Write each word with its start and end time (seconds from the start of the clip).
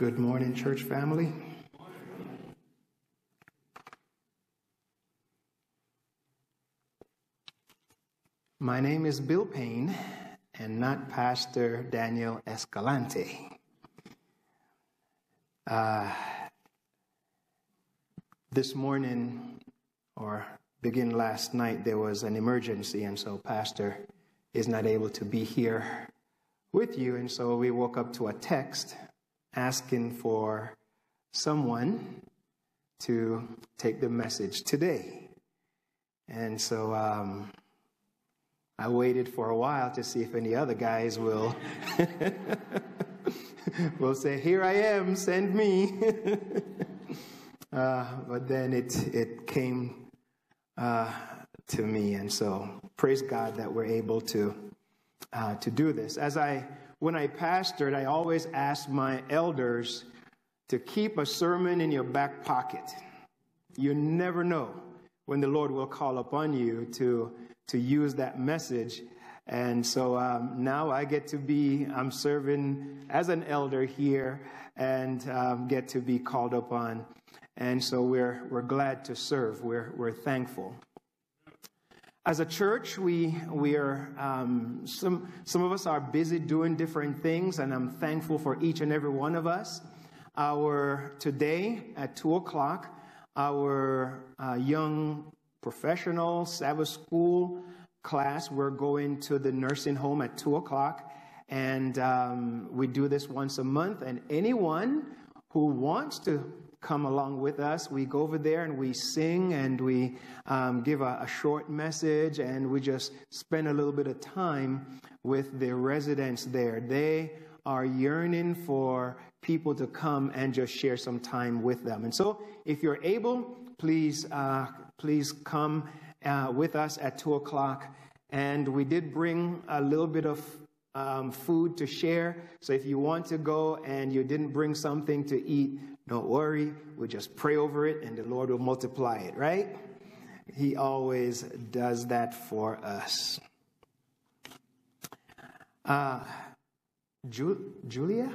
Good 0.00 0.18
morning, 0.18 0.54
church 0.54 0.84
family. 0.84 1.30
My 8.58 8.80
name 8.80 9.04
is 9.04 9.20
Bill 9.20 9.44
Payne 9.44 9.94
and 10.54 10.80
not 10.80 11.10
Pastor 11.10 11.82
Daniel 11.82 12.40
Escalante. 12.46 13.50
Uh, 15.66 16.10
this 18.52 18.74
morning, 18.74 19.60
or 20.16 20.46
begin 20.80 21.10
last 21.10 21.52
night, 21.52 21.84
there 21.84 21.98
was 21.98 22.22
an 22.22 22.36
emergency, 22.36 23.04
and 23.04 23.18
so 23.18 23.36
Pastor 23.36 23.98
is 24.54 24.66
not 24.66 24.86
able 24.86 25.10
to 25.10 25.26
be 25.26 25.44
here 25.44 26.08
with 26.72 26.96
you. 26.96 27.16
And 27.16 27.30
so 27.30 27.54
we 27.56 27.70
woke 27.70 27.98
up 27.98 28.14
to 28.14 28.28
a 28.28 28.32
text 28.32 28.96
asking 29.54 30.12
for 30.12 30.76
someone 31.32 32.22
to 33.00 33.48
take 33.78 34.00
the 34.00 34.08
message 34.08 34.62
today. 34.62 35.28
And 36.28 36.60
so 36.60 36.94
um, 36.94 37.50
I 38.78 38.88
waited 38.88 39.28
for 39.28 39.50
a 39.50 39.56
while 39.56 39.90
to 39.92 40.04
see 40.04 40.22
if 40.22 40.34
any 40.34 40.54
other 40.54 40.74
guys 40.74 41.18
will 41.18 41.54
will 43.98 44.14
say, 44.14 44.40
"Here 44.40 44.62
I 44.62 44.72
am, 44.72 45.16
send 45.16 45.54
me." 45.54 45.92
uh, 47.72 48.06
but 48.28 48.46
then 48.46 48.72
it 48.72 49.14
it 49.14 49.46
came 49.46 50.06
uh, 50.78 51.12
to 51.68 51.82
me, 51.82 52.14
and 52.14 52.32
so 52.32 52.80
praise 52.96 53.22
God 53.22 53.56
that 53.56 53.72
we're 53.72 53.86
able 53.86 54.20
to 54.22 54.54
uh, 55.32 55.54
to 55.56 55.70
do 55.70 55.92
this. 55.92 56.16
As 56.16 56.36
I 56.36 56.66
when 57.00 57.16
I 57.16 57.26
pastored, 57.26 57.94
I 57.94 58.04
always 58.04 58.46
asked 58.52 58.88
my 58.88 59.22
elders 59.30 60.04
to 60.68 60.78
keep 60.78 61.18
a 61.18 61.26
sermon 61.26 61.80
in 61.80 61.90
your 61.90 62.04
back 62.04 62.44
pocket. 62.44 62.84
You 63.76 63.94
never 63.94 64.44
know 64.44 64.70
when 65.24 65.40
the 65.40 65.48
Lord 65.48 65.70
will 65.70 65.86
call 65.86 66.18
upon 66.18 66.52
you 66.52 66.86
to, 66.92 67.32
to 67.68 67.78
use 67.78 68.14
that 68.14 68.38
message. 68.38 69.02
And 69.46 69.84
so 69.84 70.16
um, 70.16 70.56
now 70.58 70.90
I 70.90 71.04
get 71.04 71.26
to 71.28 71.38
be, 71.38 71.86
I'm 71.94 72.12
serving 72.12 73.06
as 73.08 73.30
an 73.30 73.44
elder 73.44 73.84
here 73.84 74.42
and 74.76 75.28
um, 75.30 75.68
get 75.68 75.88
to 75.88 76.00
be 76.00 76.18
called 76.18 76.52
upon. 76.52 77.06
And 77.56 77.82
so 77.82 78.02
we're, 78.02 78.46
we're 78.50 78.62
glad 78.62 79.04
to 79.06 79.16
serve. 79.16 79.62
We're, 79.62 79.92
we're 79.96 80.12
thankful. 80.12 80.74
As 82.26 82.38
a 82.38 82.44
church, 82.44 82.98
we, 82.98 83.34
we 83.50 83.76
are, 83.76 84.14
um, 84.18 84.82
some, 84.84 85.32
some 85.44 85.62
of 85.62 85.72
us 85.72 85.86
are 85.86 86.02
busy 86.02 86.38
doing 86.38 86.76
different 86.76 87.22
things, 87.22 87.60
and 87.60 87.72
I'm 87.72 87.88
thankful 87.88 88.38
for 88.38 88.62
each 88.62 88.82
and 88.82 88.92
every 88.92 89.08
one 89.08 89.34
of 89.34 89.46
us. 89.46 89.80
Our, 90.36 91.16
today 91.18 91.80
at 91.96 92.16
2 92.16 92.34
o'clock, 92.34 92.94
our 93.36 94.22
uh, 94.38 94.52
young 94.60 95.32
professional 95.62 96.44
Sabbath 96.44 96.88
school 96.88 97.64
class, 98.02 98.50
we're 98.50 98.68
going 98.68 99.18
to 99.20 99.38
the 99.38 99.50
nursing 99.50 99.96
home 99.96 100.20
at 100.20 100.36
2 100.36 100.56
o'clock, 100.56 101.10
and 101.48 101.98
um, 102.00 102.68
we 102.70 102.86
do 102.86 103.08
this 103.08 103.30
once 103.30 103.56
a 103.56 103.64
month, 103.64 104.02
and 104.02 104.20
anyone 104.28 105.06
who 105.48 105.68
wants 105.68 106.18
to 106.18 106.52
come 106.80 107.04
along 107.04 107.40
with 107.40 107.60
us. 107.60 107.90
We 107.90 108.04
go 108.04 108.20
over 108.20 108.38
there 108.38 108.64
and 108.64 108.76
we 108.76 108.92
sing 108.92 109.52
and 109.52 109.80
we 109.80 110.16
um, 110.46 110.82
give 110.82 111.00
a, 111.02 111.18
a, 111.20 111.26
short 111.26 111.68
message 111.68 112.38
and 112.38 112.70
we 112.70 112.80
just 112.80 113.12
spend 113.30 113.68
a 113.68 113.72
little 113.72 113.92
bit 113.92 114.06
of 114.06 114.20
time 114.20 115.00
with 115.22 115.58
the 115.60 115.74
residents 115.74 116.46
there. 116.46 116.80
They 116.80 117.32
are 117.66 117.84
yearning 117.84 118.54
for 118.54 119.18
people 119.42 119.74
to 119.74 119.86
come 119.86 120.32
and 120.34 120.54
just 120.54 120.74
share 120.74 120.96
some 120.96 121.20
time 121.20 121.62
with 121.62 121.84
them. 121.84 122.04
And 122.04 122.14
so, 122.14 122.40
if 122.64 122.82
you're 122.82 123.02
able, 123.02 123.56
please, 123.78 124.30
uh, 124.32 124.66
please 124.98 125.32
come 125.32 125.88
uh, 126.24 126.52
with 126.54 126.76
us 126.76 126.98
at 126.98 127.18
two 127.18 127.34
o'clock. 127.34 127.94
And 128.30 128.66
we 128.66 128.84
did 128.84 129.12
bring 129.12 129.62
a 129.68 129.80
little 129.80 130.06
bit 130.06 130.24
of 130.24 130.42
um, 130.94 131.30
food 131.30 131.76
to 131.78 131.86
share. 131.86 132.42
So 132.60 132.72
if 132.72 132.84
you 132.84 132.98
want 132.98 133.26
to 133.26 133.38
go 133.38 133.76
and 133.84 134.12
you 134.12 134.24
didn't 134.24 134.52
bring 134.52 134.74
something 134.74 135.24
to 135.24 135.46
eat, 135.46 135.78
don't 136.10 136.26
worry, 136.26 136.74
we'll 136.96 137.06
just 137.06 137.36
pray 137.36 137.54
over 137.54 137.86
it 137.86 138.02
and 138.02 138.18
the 138.18 138.24
Lord 138.24 138.50
will 138.50 138.58
multiply 138.58 139.18
it, 139.18 139.36
right? 139.36 139.76
He 140.52 140.74
always 140.74 141.42
does 141.70 142.08
that 142.08 142.34
for 142.48 142.84
us. 142.84 143.38
Uh, 145.84 146.18
Ju- 147.28 147.74
Julia, 147.86 148.28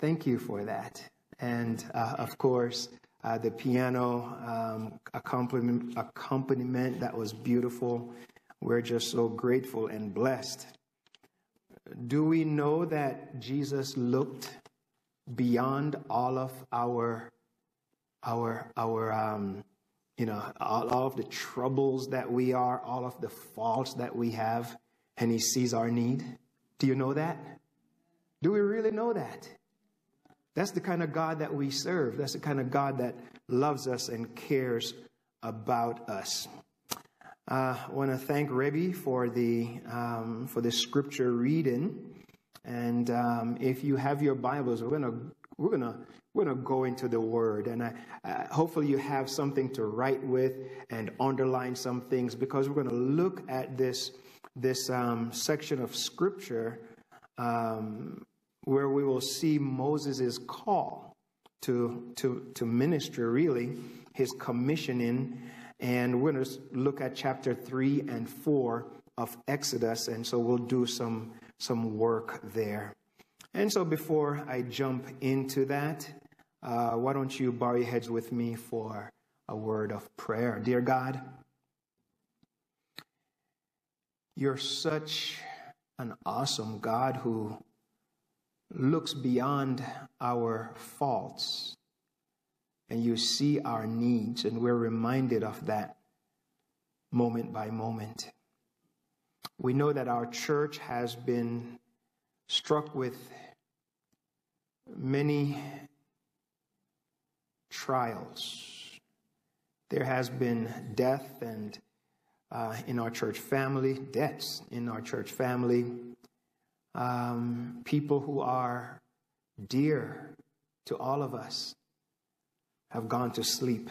thank 0.00 0.26
you 0.26 0.38
for 0.38 0.66
that. 0.66 1.02
And 1.40 1.82
uh, 1.94 2.16
of 2.18 2.36
course, 2.36 2.90
uh, 3.24 3.38
the 3.38 3.50
piano 3.50 4.36
um, 4.46 5.00
accompaniment, 5.14 5.94
accompaniment 5.96 7.00
that 7.00 7.16
was 7.16 7.32
beautiful. 7.32 8.12
We're 8.60 8.82
just 8.82 9.10
so 9.10 9.28
grateful 9.28 9.86
and 9.86 10.12
blessed. 10.12 10.66
Do 12.06 12.22
we 12.22 12.44
know 12.44 12.84
that 12.84 13.40
Jesus 13.40 13.96
looked 13.96 14.50
beyond 15.34 15.96
all 16.08 16.38
of 16.38 16.52
our 16.72 17.30
our 18.24 18.70
our 18.76 19.12
um, 19.12 19.64
you 20.16 20.26
know 20.26 20.42
all, 20.60 21.06
of 21.06 21.16
the 21.16 21.24
troubles 21.24 22.08
that 22.08 22.30
we 22.30 22.52
are 22.52 22.80
all 22.80 23.04
of 23.04 23.20
the 23.20 23.28
faults 23.28 23.94
that 23.94 24.14
we 24.14 24.30
have 24.32 24.76
and 25.16 25.30
he 25.30 25.38
sees 25.38 25.74
our 25.74 25.90
need. 25.90 26.24
Do 26.78 26.86
you 26.86 26.94
know 26.94 27.14
that? 27.14 27.38
Do 28.42 28.52
we 28.52 28.60
really 28.60 28.90
know 28.90 29.12
that? 29.12 29.48
That's 30.54 30.70
the 30.70 30.80
kind 30.80 31.02
of 31.02 31.12
god 31.12 31.38
that 31.40 31.52
we 31.52 31.70
serve. 31.70 32.16
That's 32.16 32.32
the 32.32 32.38
kind 32.38 32.60
of 32.60 32.70
god 32.70 32.98
that 32.98 33.14
loves 33.48 33.86
us 33.88 34.08
and 34.08 34.34
cares 34.34 34.94
about 35.42 36.08
us. 36.08 36.48
Uh, 37.48 37.76
I 37.88 37.92
want 37.92 38.10
to 38.10 38.18
thank 38.18 38.50
Rebbe 38.50 38.92
for 38.92 39.28
the 39.28 39.80
um, 39.90 40.46
for 40.48 40.60
the 40.60 40.72
scripture 40.72 41.32
reading. 41.32 42.05
And 42.66 43.10
um, 43.10 43.56
if 43.60 43.84
you 43.84 43.96
have 43.96 44.20
your 44.20 44.34
Bibles, 44.34 44.82
we're 44.82 44.90
gonna 44.90 45.14
we're 45.56 45.70
gonna 45.70 45.96
we're 46.34 46.44
gonna 46.44 46.56
go 46.56 46.84
into 46.84 47.06
the 47.06 47.20
Word, 47.20 47.68
and 47.68 47.82
I, 47.82 47.94
uh, 48.24 48.52
hopefully 48.52 48.88
you 48.88 48.98
have 48.98 49.30
something 49.30 49.72
to 49.74 49.84
write 49.84 50.22
with 50.22 50.54
and 50.90 51.10
underline 51.20 51.76
some 51.76 52.00
things 52.02 52.34
because 52.34 52.68
we're 52.68 52.82
gonna 52.82 52.96
look 52.96 53.42
at 53.48 53.78
this 53.78 54.10
this 54.56 54.90
um, 54.90 55.30
section 55.32 55.80
of 55.80 55.94
Scripture 55.94 56.80
um, 57.38 58.24
where 58.64 58.88
we 58.88 59.04
will 59.04 59.20
see 59.20 59.58
Moses' 59.60 60.38
call 60.38 61.14
to 61.62 62.12
to 62.16 62.50
to 62.54 62.66
minister, 62.66 63.30
really 63.30 63.76
his 64.12 64.32
commissioning, 64.32 65.40
and 65.78 66.20
we're 66.20 66.32
gonna 66.32 66.46
look 66.72 67.00
at 67.00 67.14
chapter 67.14 67.54
three 67.54 68.00
and 68.08 68.28
four 68.28 68.88
of 69.18 69.36
Exodus, 69.46 70.08
and 70.08 70.26
so 70.26 70.38
we'll 70.40 70.58
do 70.58 70.84
some 70.84 71.32
some 71.58 71.96
work 71.96 72.40
there. 72.52 72.94
And 73.54 73.72
so 73.72 73.84
before 73.84 74.44
I 74.48 74.62
jump 74.62 75.06
into 75.20 75.64
that, 75.66 76.08
uh, 76.62 76.92
why 76.92 77.12
don't 77.12 77.38
you 77.38 77.52
bow 77.52 77.74
your 77.74 77.86
heads 77.86 78.10
with 78.10 78.32
me 78.32 78.54
for 78.54 79.10
a 79.48 79.56
word 79.56 79.92
of 79.92 80.14
prayer? 80.16 80.60
Dear 80.62 80.80
God, 80.80 81.20
you're 84.34 84.58
such 84.58 85.38
an 85.98 86.14
awesome 86.26 86.78
God 86.80 87.16
who 87.16 87.56
looks 88.74 89.14
beyond 89.14 89.82
our 90.20 90.72
faults 90.74 91.76
and 92.88 93.02
you 93.02 93.16
see 93.16 93.60
our 93.60 93.86
needs, 93.86 94.44
and 94.44 94.60
we're 94.60 94.76
reminded 94.76 95.42
of 95.42 95.66
that 95.66 95.96
moment 97.10 97.52
by 97.52 97.70
moment. 97.70 98.30
We 99.58 99.72
know 99.72 99.92
that 99.92 100.08
our 100.08 100.26
church 100.26 100.78
has 100.78 101.14
been 101.14 101.78
struck 102.48 102.94
with 102.94 103.16
many 104.94 105.58
trials. 107.70 108.90
There 109.88 110.04
has 110.04 110.28
been 110.28 110.92
death 110.94 111.42
and 111.42 111.78
uh, 112.50 112.76
in 112.86 112.98
our 112.98 113.10
church 113.10 113.38
family, 113.38 113.94
deaths 113.94 114.62
in 114.70 114.88
our 114.88 115.00
church 115.00 115.30
family, 115.30 115.92
um, 116.94 117.82
people 117.84 118.20
who 118.20 118.40
are 118.40 119.00
dear 119.68 120.34
to 120.86 120.96
all 120.96 121.22
of 121.22 121.34
us 121.34 121.74
have 122.90 123.08
gone 123.08 123.32
to 123.32 123.42
sleep. 123.44 123.90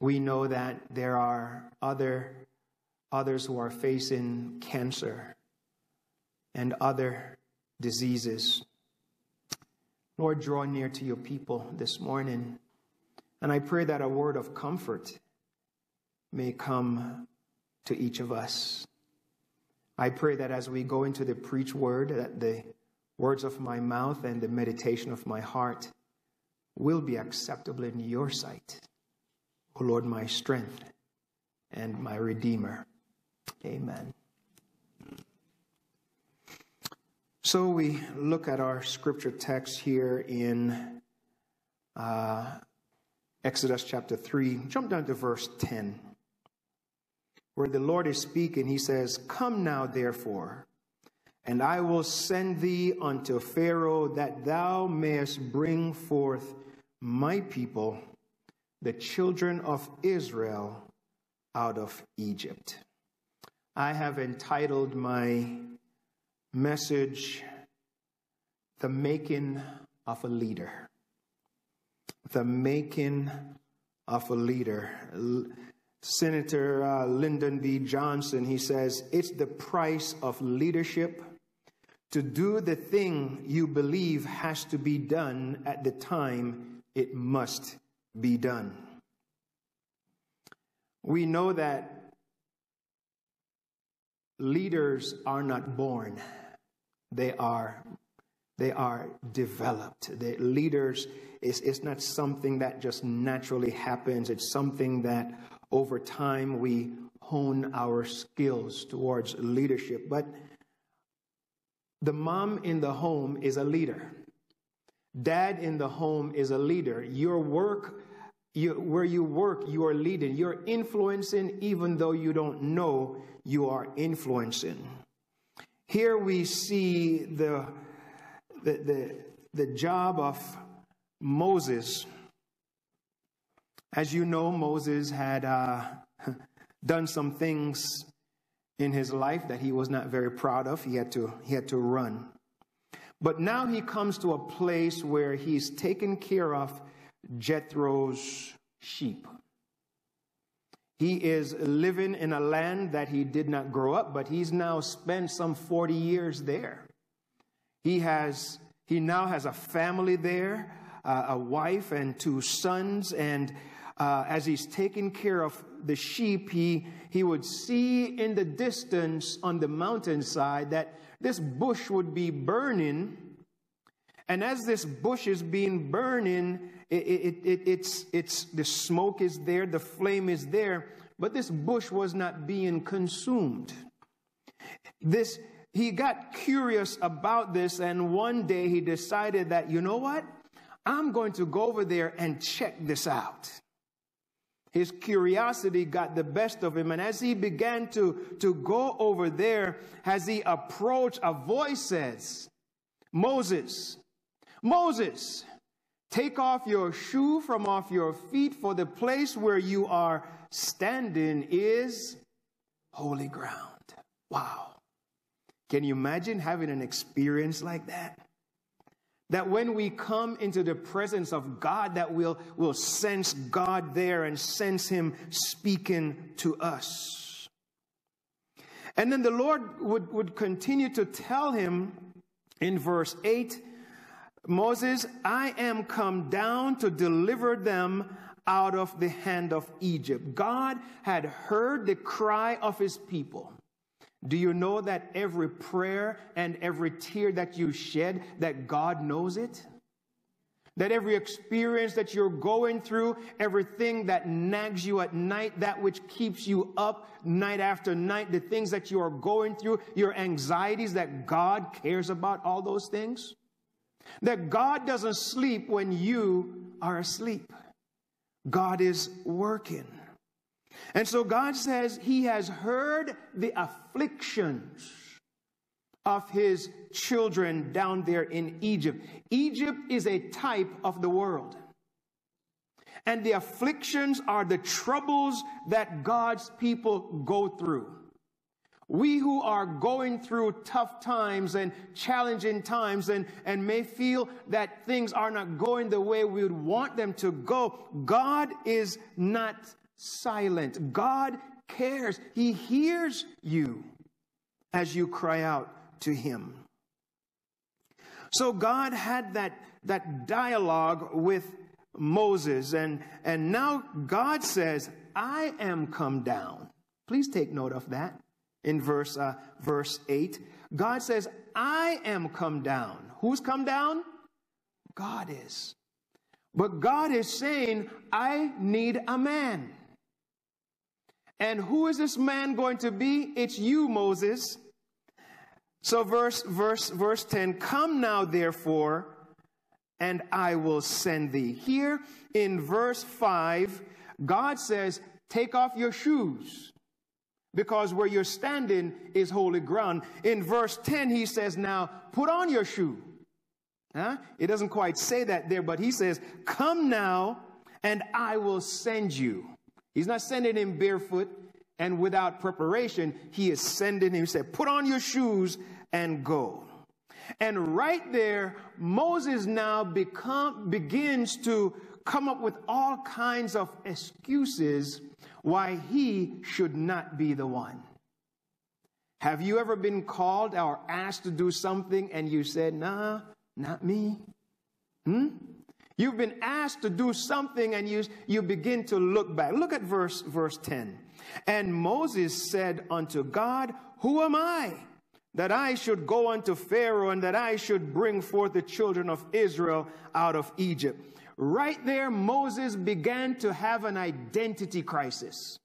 We 0.00 0.18
know 0.18 0.46
that 0.46 0.80
there 0.90 1.16
are 1.16 1.70
other 1.80 2.41
others 3.12 3.46
who 3.46 3.58
are 3.58 3.70
facing 3.70 4.58
cancer 4.60 5.36
and 6.54 6.74
other 6.80 7.38
diseases. 7.80 8.64
Lord, 10.18 10.40
draw 10.40 10.64
near 10.64 10.88
to 10.88 11.04
your 11.04 11.16
people 11.16 11.70
this 11.76 12.00
morning. 12.00 12.58
And 13.40 13.52
I 13.52 13.58
pray 13.58 13.84
that 13.84 14.00
a 14.00 14.08
word 14.08 14.36
of 14.36 14.54
comfort 14.54 15.18
may 16.32 16.52
come 16.52 17.26
to 17.86 17.98
each 17.98 18.20
of 18.20 18.32
us. 18.32 18.86
I 19.98 20.10
pray 20.10 20.36
that 20.36 20.50
as 20.50 20.70
we 20.70 20.82
go 20.82 21.04
into 21.04 21.24
the 21.24 21.34
preach 21.34 21.74
word, 21.74 22.10
that 22.10 22.40
the 22.40 22.62
words 23.18 23.44
of 23.44 23.60
my 23.60 23.80
mouth 23.80 24.24
and 24.24 24.40
the 24.40 24.48
meditation 24.48 25.12
of 25.12 25.26
my 25.26 25.40
heart 25.40 25.88
will 26.78 27.00
be 27.00 27.16
acceptable 27.16 27.84
in 27.84 27.98
your 27.98 28.30
sight. 28.30 28.80
O 29.76 29.84
Lord, 29.84 30.04
my 30.04 30.26
strength 30.26 30.82
and 31.72 31.98
my 31.98 32.16
redeemer. 32.16 32.86
Amen. 33.64 34.12
So 37.44 37.68
we 37.68 38.00
look 38.16 38.48
at 38.48 38.58
our 38.58 38.82
scripture 38.82 39.30
text 39.30 39.78
here 39.80 40.18
in 40.18 41.00
uh, 41.94 42.58
Exodus 43.44 43.84
chapter 43.84 44.16
3. 44.16 44.62
Jump 44.68 44.90
down 44.90 45.04
to 45.06 45.14
verse 45.14 45.48
10, 45.58 45.98
where 47.54 47.68
the 47.68 47.78
Lord 47.78 48.08
is 48.08 48.20
speaking. 48.20 48.66
He 48.66 48.78
says, 48.78 49.18
Come 49.28 49.62
now, 49.62 49.86
therefore, 49.86 50.66
and 51.44 51.62
I 51.62 51.80
will 51.80 52.04
send 52.04 52.60
thee 52.60 52.94
unto 53.00 53.38
Pharaoh, 53.38 54.08
that 54.14 54.44
thou 54.44 54.88
mayest 54.88 55.52
bring 55.52 55.92
forth 55.92 56.54
my 57.00 57.40
people, 57.40 57.98
the 58.80 58.92
children 58.92 59.60
of 59.60 59.88
Israel, 60.02 60.82
out 61.54 61.78
of 61.78 62.02
Egypt. 62.16 62.78
I 63.74 63.94
have 63.94 64.18
entitled 64.18 64.94
my 64.94 65.46
message, 66.52 67.42
The 68.80 68.88
Making 68.90 69.62
of 70.06 70.22
a 70.24 70.28
Leader. 70.28 70.90
The 72.32 72.44
Making 72.44 73.30
of 74.08 74.28
a 74.28 74.34
Leader. 74.34 74.90
Senator 76.02 76.84
uh, 76.84 77.06
Lyndon 77.06 77.60
B. 77.60 77.78
Johnson, 77.78 78.44
he 78.44 78.58
says, 78.58 79.04
it's 79.10 79.30
the 79.30 79.46
price 79.46 80.16
of 80.22 80.42
leadership 80.42 81.22
to 82.10 82.20
do 82.20 82.60
the 82.60 82.76
thing 82.76 83.42
you 83.46 83.66
believe 83.66 84.26
has 84.26 84.64
to 84.66 84.76
be 84.76 84.98
done 84.98 85.62
at 85.64 85.82
the 85.82 85.92
time 85.92 86.82
it 86.94 87.14
must 87.14 87.78
be 88.20 88.36
done. 88.36 88.76
We 91.02 91.24
know 91.24 91.54
that 91.54 92.01
leaders 94.42 95.14
are 95.24 95.42
not 95.42 95.76
born, 95.76 96.20
they 97.12 97.32
are, 97.34 97.82
they 98.58 98.72
are 98.72 99.08
developed. 99.32 100.18
The 100.18 100.36
leaders 100.38 101.06
is, 101.40 101.60
is 101.60 101.84
not 101.84 102.02
something 102.02 102.58
that 102.58 102.80
just 102.80 103.04
naturally 103.04 103.70
happens, 103.70 104.30
it's 104.30 104.50
something 104.50 105.02
that 105.02 105.32
over 105.70 105.98
time 105.98 106.58
we 106.58 106.90
hone 107.20 107.70
our 107.72 108.04
skills 108.04 108.84
towards 108.84 109.36
leadership. 109.38 110.08
But 110.08 110.26
the 112.02 112.12
mom 112.12 112.60
in 112.64 112.80
the 112.80 112.92
home 112.92 113.38
is 113.40 113.56
a 113.56 113.64
leader. 113.64 114.10
Dad 115.22 115.60
in 115.60 115.78
the 115.78 115.88
home 115.88 116.32
is 116.34 116.50
a 116.50 116.58
leader. 116.58 117.04
Your 117.04 117.38
work, 117.38 118.02
you, 118.54 118.74
where 118.74 119.04
you 119.04 119.24
work, 119.24 119.64
you 119.66 119.86
are 119.86 119.94
leading. 119.94 120.36
You're 120.36 120.62
influencing, 120.66 121.58
even 121.60 121.96
though 121.96 122.12
you 122.12 122.32
don't 122.32 122.62
know 122.62 123.16
you 123.44 123.68
are 123.68 123.88
influencing. 123.96 124.86
Here 125.86 126.16
we 126.16 126.44
see 126.44 127.18
the, 127.24 127.66
the, 128.62 128.72
the, 128.72 129.14
the 129.54 129.66
job 129.74 130.18
of 130.18 130.38
Moses. 131.20 132.06
As 133.94 134.12
you 134.12 134.24
know, 134.24 134.50
Moses 134.50 135.10
had 135.10 135.44
uh, 135.44 135.84
done 136.84 137.06
some 137.06 137.32
things 137.32 138.04
in 138.78 138.92
his 138.92 139.12
life 139.12 139.48
that 139.48 139.60
he 139.60 139.72
was 139.72 139.88
not 139.88 140.08
very 140.08 140.30
proud 140.30 140.66
of. 140.66 140.82
He 140.84 140.96
had 140.96 141.12
to, 141.12 141.32
he 141.44 141.54
had 141.54 141.68
to 141.68 141.78
run. 141.78 142.26
But 143.20 143.38
now 143.38 143.66
he 143.66 143.80
comes 143.80 144.18
to 144.18 144.32
a 144.32 144.38
place 144.38 145.04
where 145.04 145.36
he's 145.36 145.70
taken 145.70 146.16
care 146.16 146.54
of 146.54 146.80
Jethro's 147.38 148.52
sheep. 148.80 149.26
He 150.98 151.16
is 151.16 151.54
living 151.54 152.14
in 152.14 152.32
a 152.32 152.40
land 152.40 152.92
that 152.92 153.08
he 153.08 153.24
did 153.24 153.48
not 153.48 153.72
grow 153.72 153.94
up, 153.94 154.14
but 154.14 154.28
he's 154.28 154.52
now 154.52 154.80
spent 154.80 155.30
some 155.30 155.54
40 155.54 155.94
years 155.94 156.42
there. 156.42 156.86
He 157.82 157.98
has 158.00 158.58
he 158.86 159.00
now 159.00 159.26
has 159.26 159.46
a 159.46 159.52
family 159.52 160.16
there, 160.16 160.70
uh, 161.04 161.26
a 161.28 161.38
wife 161.38 161.92
and 161.92 162.18
two 162.18 162.40
sons, 162.40 163.12
and 163.12 163.52
uh, 163.96 164.24
as 164.28 164.44
he's 164.44 164.66
taking 164.66 165.10
care 165.10 165.42
of 165.42 165.64
the 165.84 165.96
sheep, 165.96 166.50
he, 166.50 166.86
he 167.10 167.22
would 167.22 167.44
see 167.44 168.04
in 168.04 168.34
the 168.34 168.44
distance 168.44 169.38
on 169.42 169.58
the 169.58 169.68
mountainside 169.68 170.70
that 170.70 170.98
this 171.20 171.38
bush 171.38 171.88
would 171.90 172.14
be 172.14 172.30
burning. 172.30 173.16
And 174.32 174.42
as 174.42 174.64
this 174.64 174.86
bush 174.86 175.26
is 175.26 175.42
being 175.42 175.90
burning, 175.90 176.70
it, 176.88 177.02
it, 177.06 177.34
it, 177.44 177.60
it's, 177.66 178.06
it's, 178.14 178.44
the 178.44 178.64
smoke 178.64 179.20
is 179.20 179.38
there, 179.40 179.66
the 179.66 179.78
flame 179.78 180.30
is 180.30 180.46
there, 180.46 180.86
but 181.18 181.34
this 181.34 181.50
bush 181.50 181.90
was 181.90 182.14
not 182.14 182.46
being 182.46 182.80
consumed. 182.80 183.74
This, 185.02 185.38
he 185.74 185.90
got 185.90 186.32
curious 186.32 186.96
about 187.02 187.52
this, 187.52 187.78
and 187.78 188.14
one 188.14 188.46
day 188.46 188.70
he 188.70 188.80
decided 188.80 189.50
that, 189.50 189.70
you 189.70 189.82
know 189.82 189.98
what? 189.98 190.24
I'm 190.86 191.12
going 191.12 191.32
to 191.32 191.44
go 191.44 191.64
over 191.64 191.84
there 191.84 192.14
and 192.16 192.40
check 192.40 192.86
this 192.86 193.06
out. 193.06 193.50
His 194.72 194.90
curiosity 194.90 195.84
got 195.84 196.14
the 196.14 196.24
best 196.24 196.62
of 196.62 196.74
him. 196.74 196.90
And 196.90 197.02
as 197.02 197.20
he 197.20 197.34
began 197.34 197.88
to, 197.88 198.34
to 198.40 198.54
go 198.54 198.96
over 198.98 199.28
there, 199.28 199.80
as 200.06 200.26
he 200.26 200.40
approached, 200.46 201.20
a 201.22 201.34
voice 201.34 201.82
says, 201.82 202.48
Moses, 203.12 203.98
Moses, 204.62 205.44
take 206.10 206.38
off 206.38 206.62
your 206.66 206.92
shoe 206.92 207.40
from 207.40 207.66
off 207.66 207.90
your 207.90 208.12
feet, 208.12 208.54
for 208.54 208.74
the 208.74 208.86
place 208.86 209.36
where 209.36 209.58
you 209.58 209.86
are 209.86 210.24
standing 210.50 211.46
is 211.50 212.16
holy 212.92 213.28
ground. 213.28 213.56
Wow. 214.30 214.76
Can 215.70 215.84
you 215.84 215.94
imagine 215.94 216.38
having 216.38 216.70
an 216.70 216.82
experience 216.82 217.62
like 217.62 217.86
that? 217.86 218.18
That 219.30 219.48
when 219.48 219.74
we 219.74 219.88
come 219.88 220.36
into 220.40 220.62
the 220.62 220.74
presence 220.74 221.32
of 221.32 221.58
God, 221.58 221.94
that 221.94 222.12
we'll, 222.12 222.38
we'll 222.56 222.74
sense 222.74 223.32
God 223.32 223.94
there 223.94 224.24
and 224.24 224.38
sense 224.38 224.88
Him 224.88 225.14
speaking 225.30 226.16
to 226.36 226.56
us. 226.58 227.22
And 228.96 229.10
then 229.10 229.22
the 229.22 229.30
Lord 229.30 229.80
would, 229.80 230.12
would 230.12 230.36
continue 230.36 230.88
to 230.90 231.04
tell 231.04 231.52
him 231.52 231.92
in 232.60 232.78
verse 232.78 233.16
8 233.24 233.60
Moses, 234.48 235.06
I 235.24 235.54
am 235.56 235.84
come 235.84 236.28
down 236.28 236.76
to 236.78 236.90
deliver 236.90 237.56
them 237.56 238.16
out 238.46 238.74
of 238.74 238.98
the 238.98 239.08
hand 239.08 239.52
of 239.52 239.70
Egypt. 239.80 240.34
God 240.34 240.78
had 241.02 241.26
heard 241.26 241.86
the 241.86 241.94
cry 241.94 242.56
of 242.56 242.78
his 242.78 242.98
people. 242.98 243.52
Do 244.26 244.36
you 244.36 244.52
know 244.52 244.80
that 244.80 245.10
every 245.14 245.48
prayer 245.48 246.18
and 246.36 246.56
every 246.60 246.90
tear 246.90 247.32
that 247.32 247.56
you 247.56 247.72
shed, 247.72 248.22
that 248.40 248.66
God 248.66 249.02
knows 249.02 249.36
it? 249.36 249.64
That 250.76 250.90
every 250.90 251.14
experience 251.14 251.92
that 251.94 252.14
you're 252.14 252.30
going 252.30 252.80
through, 252.80 253.16
everything 253.38 254.06
that 254.06 254.26
nags 254.26 254.86
you 254.86 255.00
at 255.00 255.12
night, 255.12 255.58
that 255.60 255.80
which 255.80 256.06
keeps 256.08 256.46
you 256.46 256.72
up 256.76 257.10
night 257.24 257.60
after 257.60 257.94
night, 257.94 258.32
the 258.32 258.40
things 258.40 258.70
that 258.70 258.90
you 258.90 259.00
are 259.00 259.10
going 259.10 259.54
through, 259.54 259.80
your 259.94 260.14
anxieties, 260.16 260.94
that 260.94 261.26
God 261.26 261.66
cares 261.82 262.10
about 262.10 262.44
all 262.44 262.62
those 262.62 262.88
things? 262.88 263.34
That 264.22 264.50
God 264.50 264.86
doesn't 264.86 265.16
sleep 265.16 265.68
when 265.68 265.92
you 265.92 266.72
are 266.80 266.98
asleep. 266.98 267.52
God 268.50 268.80
is 268.80 269.10
working. 269.24 269.86
And 270.94 271.06
so 271.06 271.22
God 271.24 271.56
says 271.56 271.98
he 272.02 272.24
has 272.24 272.48
heard 272.48 273.16
the 273.34 273.52
afflictions 273.56 274.90
of 276.04 276.28
his 276.30 276.70
children 276.92 277.72
down 277.72 278.02
there 278.04 278.22
in 278.22 278.56
Egypt. 278.60 279.04
Egypt 279.30 279.78
is 279.88 280.06
a 280.06 280.18
type 280.30 280.70
of 280.82 281.00
the 281.00 281.08
world. 281.08 281.56
And 283.06 283.24
the 283.24 283.32
afflictions 283.32 284.20
are 284.28 284.44
the 284.44 284.58
troubles 284.58 285.42
that 285.68 286.04
God's 286.04 286.50
people 286.58 287.00
go 287.24 287.48
through. 287.48 288.01
We 288.88 289.18
who 289.18 289.42
are 289.42 289.64
going 289.64 290.20
through 290.20 290.52
tough 290.64 291.00
times 291.00 291.54
and 291.54 291.72
challenging 291.94 292.62
times 292.62 293.08
and, 293.08 293.26
and 293.44 293.66
may 293.66 293.82
feel 293.82 294.28
that 294.48 294.84
things 294.86 295.12
are 295.12 295.30
not 295.30 295.56
going 295.56 295.88
the 295.88 296.00
way 296.00 296.24
we 296.24 296.42
would 296.42 296.52
want 296.52 296.96
them 296.96 297.14
to 297.14 297.32
go, 297.32 297.86
God 298.04 298.50
is 298.64 298.98
not 299.16 299.56
silent. 299.96 300.92
God 300.92 301.38
cares. 301.68 302.20
He 302.34 302.52
hears 302.52 303.24
you 303.42 303.84
as 304.72 304.94
you 304.94 305.06
cry 305.08 305.42
out 305.42 306.00
to 306.00 306.14
Him. 306.14 306.54
So 308.32 308.52
God 308.52 308.92
had 308.92 309.34
that, 309.34 309.58
that 309.84 310.26
dialogue 310.26 311.10
with 311.14 311.52
Moses, 311.96 312.72
and, 312.72 313.00
and 313.24 313.52
now 313.52 313.82
God 314.06 314.42
says, 314.42 314.90
I 315.14 315.52
am 315.60 315.88
come 315.88 316.22
down. 316.22 316.68
Please 317.06 317.28
take 317.28 317.52
note 317.52 317.72
of 317.72 317.90
that 317.90 318.18
in 318.64 318.80
verse, 318.80 319.16
uh, 319.16 319.34
verse 319.60 320.00
8. 320.08 320.40
God 320.74 321.02
says, 321.02 321.28
I 321.54 321.98
am 322.04 322.28
come 322.28 322.62
down. 322.62 322.98
Who's 323.20 323.40
come 323.40 323.64
down? 323.64 324.02
God 324.94 325.28
is. 325.30 325.74
But 326.54 326.80
God 326.80 327.12
is 327.12 327.32
saying, 327.32 327.90
I 328.12 328.52
need 328.58 329.00
a 329.08 329.16
man. 329.16 329.70
And 331.40 331.60
who 331.60 331.88
is 331.88 331.98
this 331.98 332.16
man 332.16 332.54
going 332.54 332.78
to 332.78 332.92
be? 332.92 333.32
It's 333.36 333.58
you, 333.58 333.88
Moses. 333.88 334.58
So 335.82 336.04
verse 336.04 336.42
verse 336.42 336.90
verse 336.90 337.24
10, 337.24 337.54
come 337.54 338.00
now 338.00 338.24
therefore 338.24 339.16
and 339.98 340.22
I 340.30 340.54
will 340.54 340.80
send 340.80 341.32
thee. 341.32 341.52
Here 341.52 342.00
in 342.34 342.60
verse 342.60 343.02
5, 343.02 343.82
God 344.24 344.58
says, 344.58 345.00
take 345.28 345.54
off 345.54 345.72
your 345.76 345.92
shoes 345.92 346.71
because 347.54 347.92
where 347.92 348.06
you're 348.06 348.24
standing 348.24 348.92
is 349.14 349.30
holy 349.30 349.60
ground. 349.60 350.02
In 350.24 350.42
verse 350.42 350.78
10, 350.82 351.10
he 351.10 351.26
says, 351.26 351.56
now 351.56 351.90
put 352.12 352.28
on 352.28 352.48
your 352.48 352.64
shoe. 352.64 353.02
Huh? 353.94 354.16
It 354.38 354.46
doesn't 354.46 354.70
quite 354.70 354.96
say 354.96 355.24
that 355.24 355.48
there, 355.48 355.62
but 355.62 355.78
he 355.78 355.90
says, 355.90 356.20
come 356.46 356.88
now 356.88 357.40
and 357.82 358.02
I 358.14 358.36
will 358.36 358.60
send 358.60 359.12
you. 359.12 359.46
He's 359.94 360.06
not 360.06 360.22
sending 360.22 360.56
him 360.56 360.78
barefoot 360.78 361.28
and 361.78 361.98
without 361.98 362.40
preparation. 362.40 363.14
He 363.30 363.50
is 363.50 363.60
sending 363.60 364.14
him. 364.14 364.20
He 364.20 364.26
said, 364.26 364.52
Put 364.52 364.68
on 364.68 364.86
your 364.86 365.00
shoes 365.00 365.58
and 365.92 366.24
go. 366.24 366.64
And 367.40 367.76
right 367.76 368.12
there, 368.12 368.56
Moses 368.78 369.46
now 369.46 369.84
become, 369.84 370.70
begins 370.70 371.36
to 371.38 371.74
come 372.04 372.28
up 372.28 372.40
with 372.40 372.54
all 372.66 372.98
kinds 373.04 373.54
of 373.54 373.68
excuses 373.84 375.00
why 375.42 375.78
he 375.90 376.38
should 376.42 376.76
not 376.76 377.18
be 377.18 377.34
the 377.34 377.46
one. 377.46 377.82
Have 379.20 379.40
you 379.40 379.58
ever 379.58 379.76
been 379.76 380.02
called 380.02 380.54
or 380.54 380.80
asked 380.88 381.24
to 381.24 381.30
do 381.30 381.50
something 381.50 382.12
and 382.12 382.28
you 382.28 382.42
said, 382.42 382.74
nah, 382.74 383.20
not 383.56 383.84
me? 383.84 384.18
Hmm? 385.06 385.28
You've 385.96 386.16
been 386.16 386.34
asked 386.42 386.82
to 386.82 386.90
do 386.90 387.12
something 387.12 387.74
and 387.74 387.88
you, 387.88 388.02
you 388.26 388.42
begin 388.42 388.84
to 388.86 388.96
look 388.96 389.36
back. 389.36 389.52
Look 389.52 389.72
at 389.72 389.82
verse, 389.82 390.22
verse 390.22 390.56
10. 390.56 390.98
And 391.46 391.72
Moses 391.72 392.50
said 392.50 392.84
unto 392.90 393.22
God, 393.22 393.72
Who 393.98 394.22
am 394.22 394.34
I? 394.34 394.72
That 395.34 395.52
I 395.52 395.74
should 395.74 396.06
go 396.06 396.30
unto 396.30 396.54
Pharaoh 396.54 397.10
and 397.10 397.22
that 397.22 397.34
I 397.34 397.56
should 397.56 397.94
bring 397.94 398.20
forth 398.20 398.52
the 398.52 398.62
children 398.62 399.08
of 399.08 399.24
Israel 399.32 399.86
out 400.14 400.34
of 400.34 400.50
Egypt. 400.56 401.20
Right 401.36 401.84
there, 401.86 402.10
Moses 402.10 402.76
began 402.76 403.36
to 403.36 403.52
have 403.52 403.84
an 403.84 403.96
identity 403.96 404.82
crisis. 404.82 405.58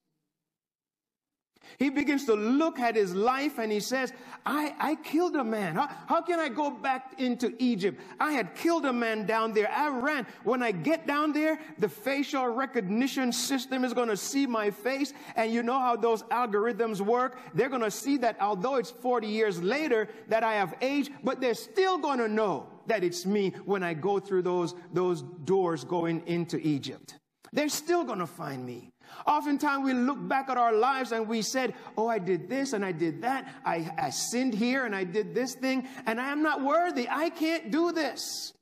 He 1.78 1.90
begins 1.90 2.26
to 2.26 2.34
look 2.34 2.80
at 2.80 2.96
his 2.96 3.14
life 3.14 3.60
and 3.60 3.72
he 3.72 3.80
says, 3.80 4.14
I, 4.46 4.74
I 4.80 4.96
killed 4.96 5.36
a 5.36 5.44
man. 5.44 5.76
How, 5.76 5.90
how, 6.08 6.22
can 6.22 6.40
I 6.40 6.50
go 6.50 6.72
back 6.72 7.20
into 7.20 7.54
Egypt? 7.60 8.02
I 8.20 8.32
had 8.32 8.56
killed 8.56 8.86
a 8.86 8.94
man 8.94 9.26
down 9.26 9.54
there. 9.54 9.70
I 9.70 9.90
ran. 9.90 10.26
When 10.44 10.64
I 10.64 10.72
get 10.72 11.06
down 11.06 11.34
there, 11.34 11.60
the 11.78 11.90
facial 11.90 12.48
recognition 12.48 13.32
system 13.32 13.84
is 13.84 13.94
going 13.94 14.10
to 14.10 14.18
see 14.18 14.48
my 14.48 14.72
face. 14.72 15.14
And 15.36 15.54
you 15.54 15.64
know 15.64 15.80
how 15.80 15.96
those 15.96 16.24
algorithms 16.24 17.02
work? 17.02 17.40
They're 17.54 17.70
going 17.70 17.82
to 17.82 17.92
see 17.92 18.18
that 18.18 18.38
although 18.40 18.76
it's 18.76 18.92
40 18.92 19.28
years 19.28 19.62
later 19.62 20.08
that 20.30 20.44
I 20.44 20.54
have 20.54 20.76
aged, 20.82 21.12
but 21.24 21.42
they're 21.42 21.54
still 21.54 21.98
going 21.98 22.20
to 22.20 22.28
know 22.28 22.68
that 22.88 23.04
it's 23.04 23.26
me 23.26 23.54
when 23.66 23.84
I 23.84 23.94
go 23.94 24.20
through 24.20 24.44
those, 24.44 24.74
those 24.94 25.22
doors 25.44 25.84
going 25.84 26.24
into 26.26 26.58
Egypt. 26.58 27.20
They're 27.54 27.70
still 27.70 28.04
going 28.04 28.20
to 28.20 28.28
find 28.28 28.66
me. 28.66 28.92
Oftentimes 29.26 29.84
we 29.84 29.94
look 29.94 30.26
back 30.28 30.50
at 30.50 30.58
our 30.58 30.74
lives 30.74 31.12
and 31.12 31.28
we 31.28 31.42
said, 31.42 31.74
Oh, 31.98 32.08
I 32.08 32.20
did 32.20 32.50
this 32.50 32.74
and 32.74 32.86
I 32.86 32.92
did 32.92 33.22
that. 33.22 33.54
I, 33.66 33.90
I 33.98 34.10
sinned 34.10 34.54
here 34.54 34.86
and 34.86 34.96
I 34.96 35.04
did 35.04 35.36
this 35.36 35.56
thing 35.56 35.88
and 36.06 36.20
I 36.20 36.32
am 36.32 36.44
not 36.44 36.62
worthy. 36.62 37.08
I 37.10 37.30
can't 37.30 37.72
do 37.72 37.92
this. 37.92 38.54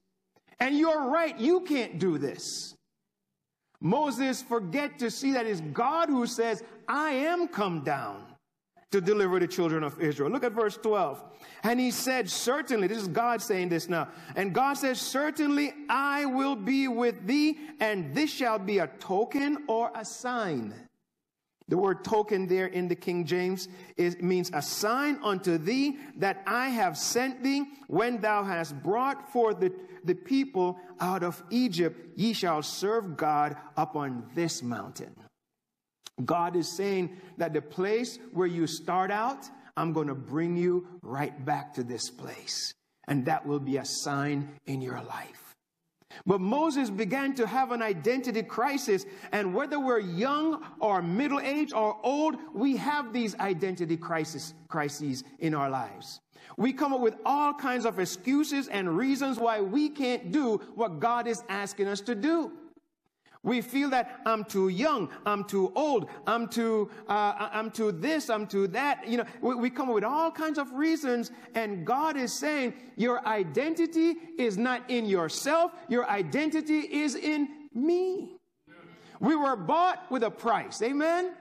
And 0.59 0.77
you're 0.77 1.09
right, 1.09 1.37
you 1.37 1.61
can't 1.61 1.99
do 1.99 2.17
this. 2.17 2.75
Moses 3.81 4.41
forget 4.41 4.99
to 4.99 5.11
see 5.11 5.33
that 5.33 5.45
it's 5.45 5.61
God 5.61 6.09
who 6.09 6.25
says, 6.25 6.63
I 6.87 7.11
am 7.11 7.47
come 7.47 7.83
down 7.83 8.34
to 8.91 9.01
deliver 9.01 9.39
the 9.39 9.47
children 9.47 9.83
of 9.83 9.99
Israel. 9.99 10.29
Look 10.29 10.43
at 10.43 10.53
verse 10.53 10.77
12. 10.77 11.23
And 11.63 11.79
he 11.79 11.91
said, 11.91 12.29
Certainly, 12.29 12.87
this 12.87 12.99
is 12.99 13.07
God 13.07 13.41
saying 13.41 13.69
this 13.69 13.89
now. 13.89 14.09
And 14.35 14.53
God 14.53 14.75
says, 14.75 15.01
Certainly 15.01 15.73
I 15.89 16.25
will 16.25 16.55
be 16.55 16.87
with 16.87 17.25
thee, 17.25 17.57
and 17.79 18.15
this 18.15 18.31
shall 18.31 18.59
be 18.59 18.79
a 18.79 18.87
token 18.99 19.65
or 19.67 19.91
a 19.95 20.05
sign. 20.05 20.73
The 21.67 21.77
word 21.77 22.03
token 22.03 22.45
there 22.45 22.67
in 22.67 22.87
the 22.87 22.95
King 22.95 23.25
James 23.25 23.69
is, 23.97 24.17
means 24.21 24.51
a 24.53 24.61
sign 24.61 25.19
unto 25.23 25.57
thee 25.57 25.97
that 26.17 26.43
I 26.45 26.69
have 26.69 26.95
sent 26.95 27.43
thee 27.43 27.63
when 27.87 28.21
thou 28.21 28.43
hast 28.43 28.81
brought 28.83 29.31
forth 29.33 29.59
the, 29.59 29.73
the 30.03 30.13
people 30.13 30.77
out 30.99 31.23
of 31.23 31.41
Egypt. 31.49 31.99
Ye 32.15 32.33
shall 32.33 32.61
serve 32.61 33.17
God 33.17 33.57
upon 33.75 34.29
this 34.35 34.61
mountain. 34.61 35.15
God 36.23 36.55
is 36.55 36.75
saying 36.75 37.17
that 37.37 37.53
the 37.53 37.61
place 37.61 38.19
where 38.31 38.47
you 38.47 38.67
start 38.67 39.11
out, 39.11 39.49
I'm 39.75 39.91
going 39.91 40.07
to 40.07 40.15
bring 40.15 40.55
you 40.55 40.87
right 41.01 41.45
back 41.45 41.73
to 41.73 41.83
this 41.83 42.09
place. 42.09 42.73
And 43.07 43.25
that 43.25 43.45
will 43.45 43.59
be 43.59 43.77
a 43.77 43.85
sign 43.85 44.49
in 44.65 44.81
your 44.81 45.01
life. 45.01 45.55
But 46.25 46.39
Moses 46.39 46.89
began 46.89 47.35
to 47.35 47.45
have 47.45 47.71
an 47.71 47.81
identity 47.81 48.43
crisis. 48.43 49.05
And 49.31 49.53
whether 49.53 49.79
we're 49.79 49.99
young 49.99 50.63
or 50.79 51.01
middle 51.01 51.39
age 51.39 51.73
or 51.73 51.97
old, 52.03 52.35
we 52.53 52.77
have 52.77 53.11
these 53.11 53.35
identity 53.35 53.97
crisis, 53.97 54.53
crises 54.69 55.23
in 55.39 55.53
our 55.53 55.69
lives. 55.69 56.21
We 56.57 56.71
come 56.71 56.93
up 56.93 57.01
with 57.01 57.15
all 57.25 57.53
kinds 57.53 57.85
of 57.85 57.99
excuses 57.99 58.67
and 58.69 58.95
reasons 58.95 59.37
why 59.37 59.59
we 59.61 59.89
can't 59.89 60.31
do 60.31 60.57
what 60.75 60.99
God 60.99 61.27
is 61.27 61.43
asking 61.49 61.87
us 61.87 61.99
to 62.01 62.15
do. 62.15 62.51
We 63.45 63.61
feel 63.61 63.91
that 63.91 64.21
I'm 64.25 64.43
too 64.43 64.69
young, 64.69 65.07
I'm 65.23 65.43
too 65.43 65.71
old, 65.75 66.09
I'm 66.25 66.47
too, 66.47 66.89
uh, 67.07 67.49
I'm 67.53 67.69
too 67.69 67.91
this, 67.91 68.31
I'm 68.31 68.47
too 68.47 68.67
that. 68.69 69.07
You 69.07 69.17
know, 69.17 69.25
we, 69.39 69.53
we 69.53 69.69
come 69.69 69.87
up 69.87 69.93
with 69.93 70.03
all 70.03 70.31
kinds 70.31 70.57
of 70.57 70.73
reasons, 70.73 71.29
and 71.53 71.85
God 71.85 72.17
is 72.17 72.33
saying 72.33 72.73
your 72.97 73.25
identity 73.27 74.15
is 74.39 74.57
not 74.57 74.89
in 74.89 75.05
yourself, 75.05 75.73
your 75.89 76.09
identity 76.09 76.79
is 76.79 77.13
in 77.13 77.69
me. 77.71 78.31
We 79.19 79.35
were 79.35 79.55
bought 79.55 80.09
with 80.09 80.23
a 80.23 80.31
price. 80.31 80.81
Amen. 80.81 81.33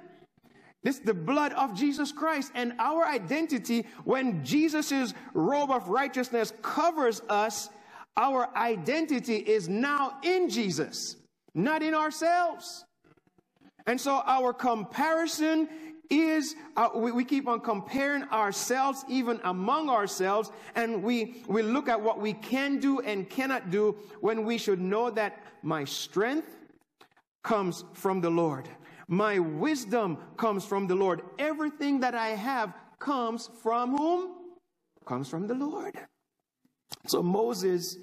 This 0.83 0.99
is 0.99 1.05
the 1.07 1.15
blood 1.15 1.55
of 1.55 1.75
Jesus 1.75 2.13
Christ. 2.13 2.53
And 2.55 2.75
our 2.79 3.07
identity, 3.07 3.87
when 4.05 4.45
Jesus' 4.45 5.15
robe 5.33 5.71
of 5.71 5.89
righteousness 5.89 6.53
covers 6.61 7.23
us, 7.31 7.71
our 8.15 8.55
identity 8.55 9.37
is 9.37 9.71
now 9.71 10.19
in 10.23 10.51
Jesus 10.51 11.17
not 11.55 11.83
in 11.83 11.95
ourselves. 11.95 12.85
And 13.87 14.01
so 14.01 14.23
our 14.27 14.53
comparison 14.53 15.69
is 16.11 16.55
uh, 16.77 16.89
we, 16.95 17.13
we, 17.13 17.25
keep 17.25 17.49
on 17.49 17.61
comparing 17.61 18.25
ourselves 18.25 19.05
even 19.09 19.41
among 19.45 19.89
ourselves 19.89 20.51
and 20.75 21.03
we 21.03 21.43
we 21.49 21.63
look 21.63 21.89
at 21.89 22.01
what 22.01 22.21
we 22.21 22.35
can 22.35 22.79
do 22.79 23.01
and 23.01 23.29
cannot 23.31 23.71
do 23.71 23.97
when 24.21 24.45
we 24.45 24.59
should 24.59 24.81
know 24.81 25.11
that 25.11 25.43
my 25.63 25.85
strength 25.85 26.57
comes 27.43 27.85
from 27.95 28.21
the 28.21 28.31
lord. 28.31 28.69
My 29.09 29.39
wisdom 29.39 30.19
comes 30.37 30.65
from 30.65 30.87
the 30.87 30.95
lord. 30.95 31.23
Everything 31.39 32.01
that 32.01 32.15
i 32.15 32.29
have 32.29 32.75
comes 32.99 33.51
from 33.63 33.97
whom? 33.97 34.33
Comes 35.07 35.29
from 35.29 35.47
the 35.47 35.55
lord. 35.55 35.99
So 37.07 37.23
moses 37.23 37.97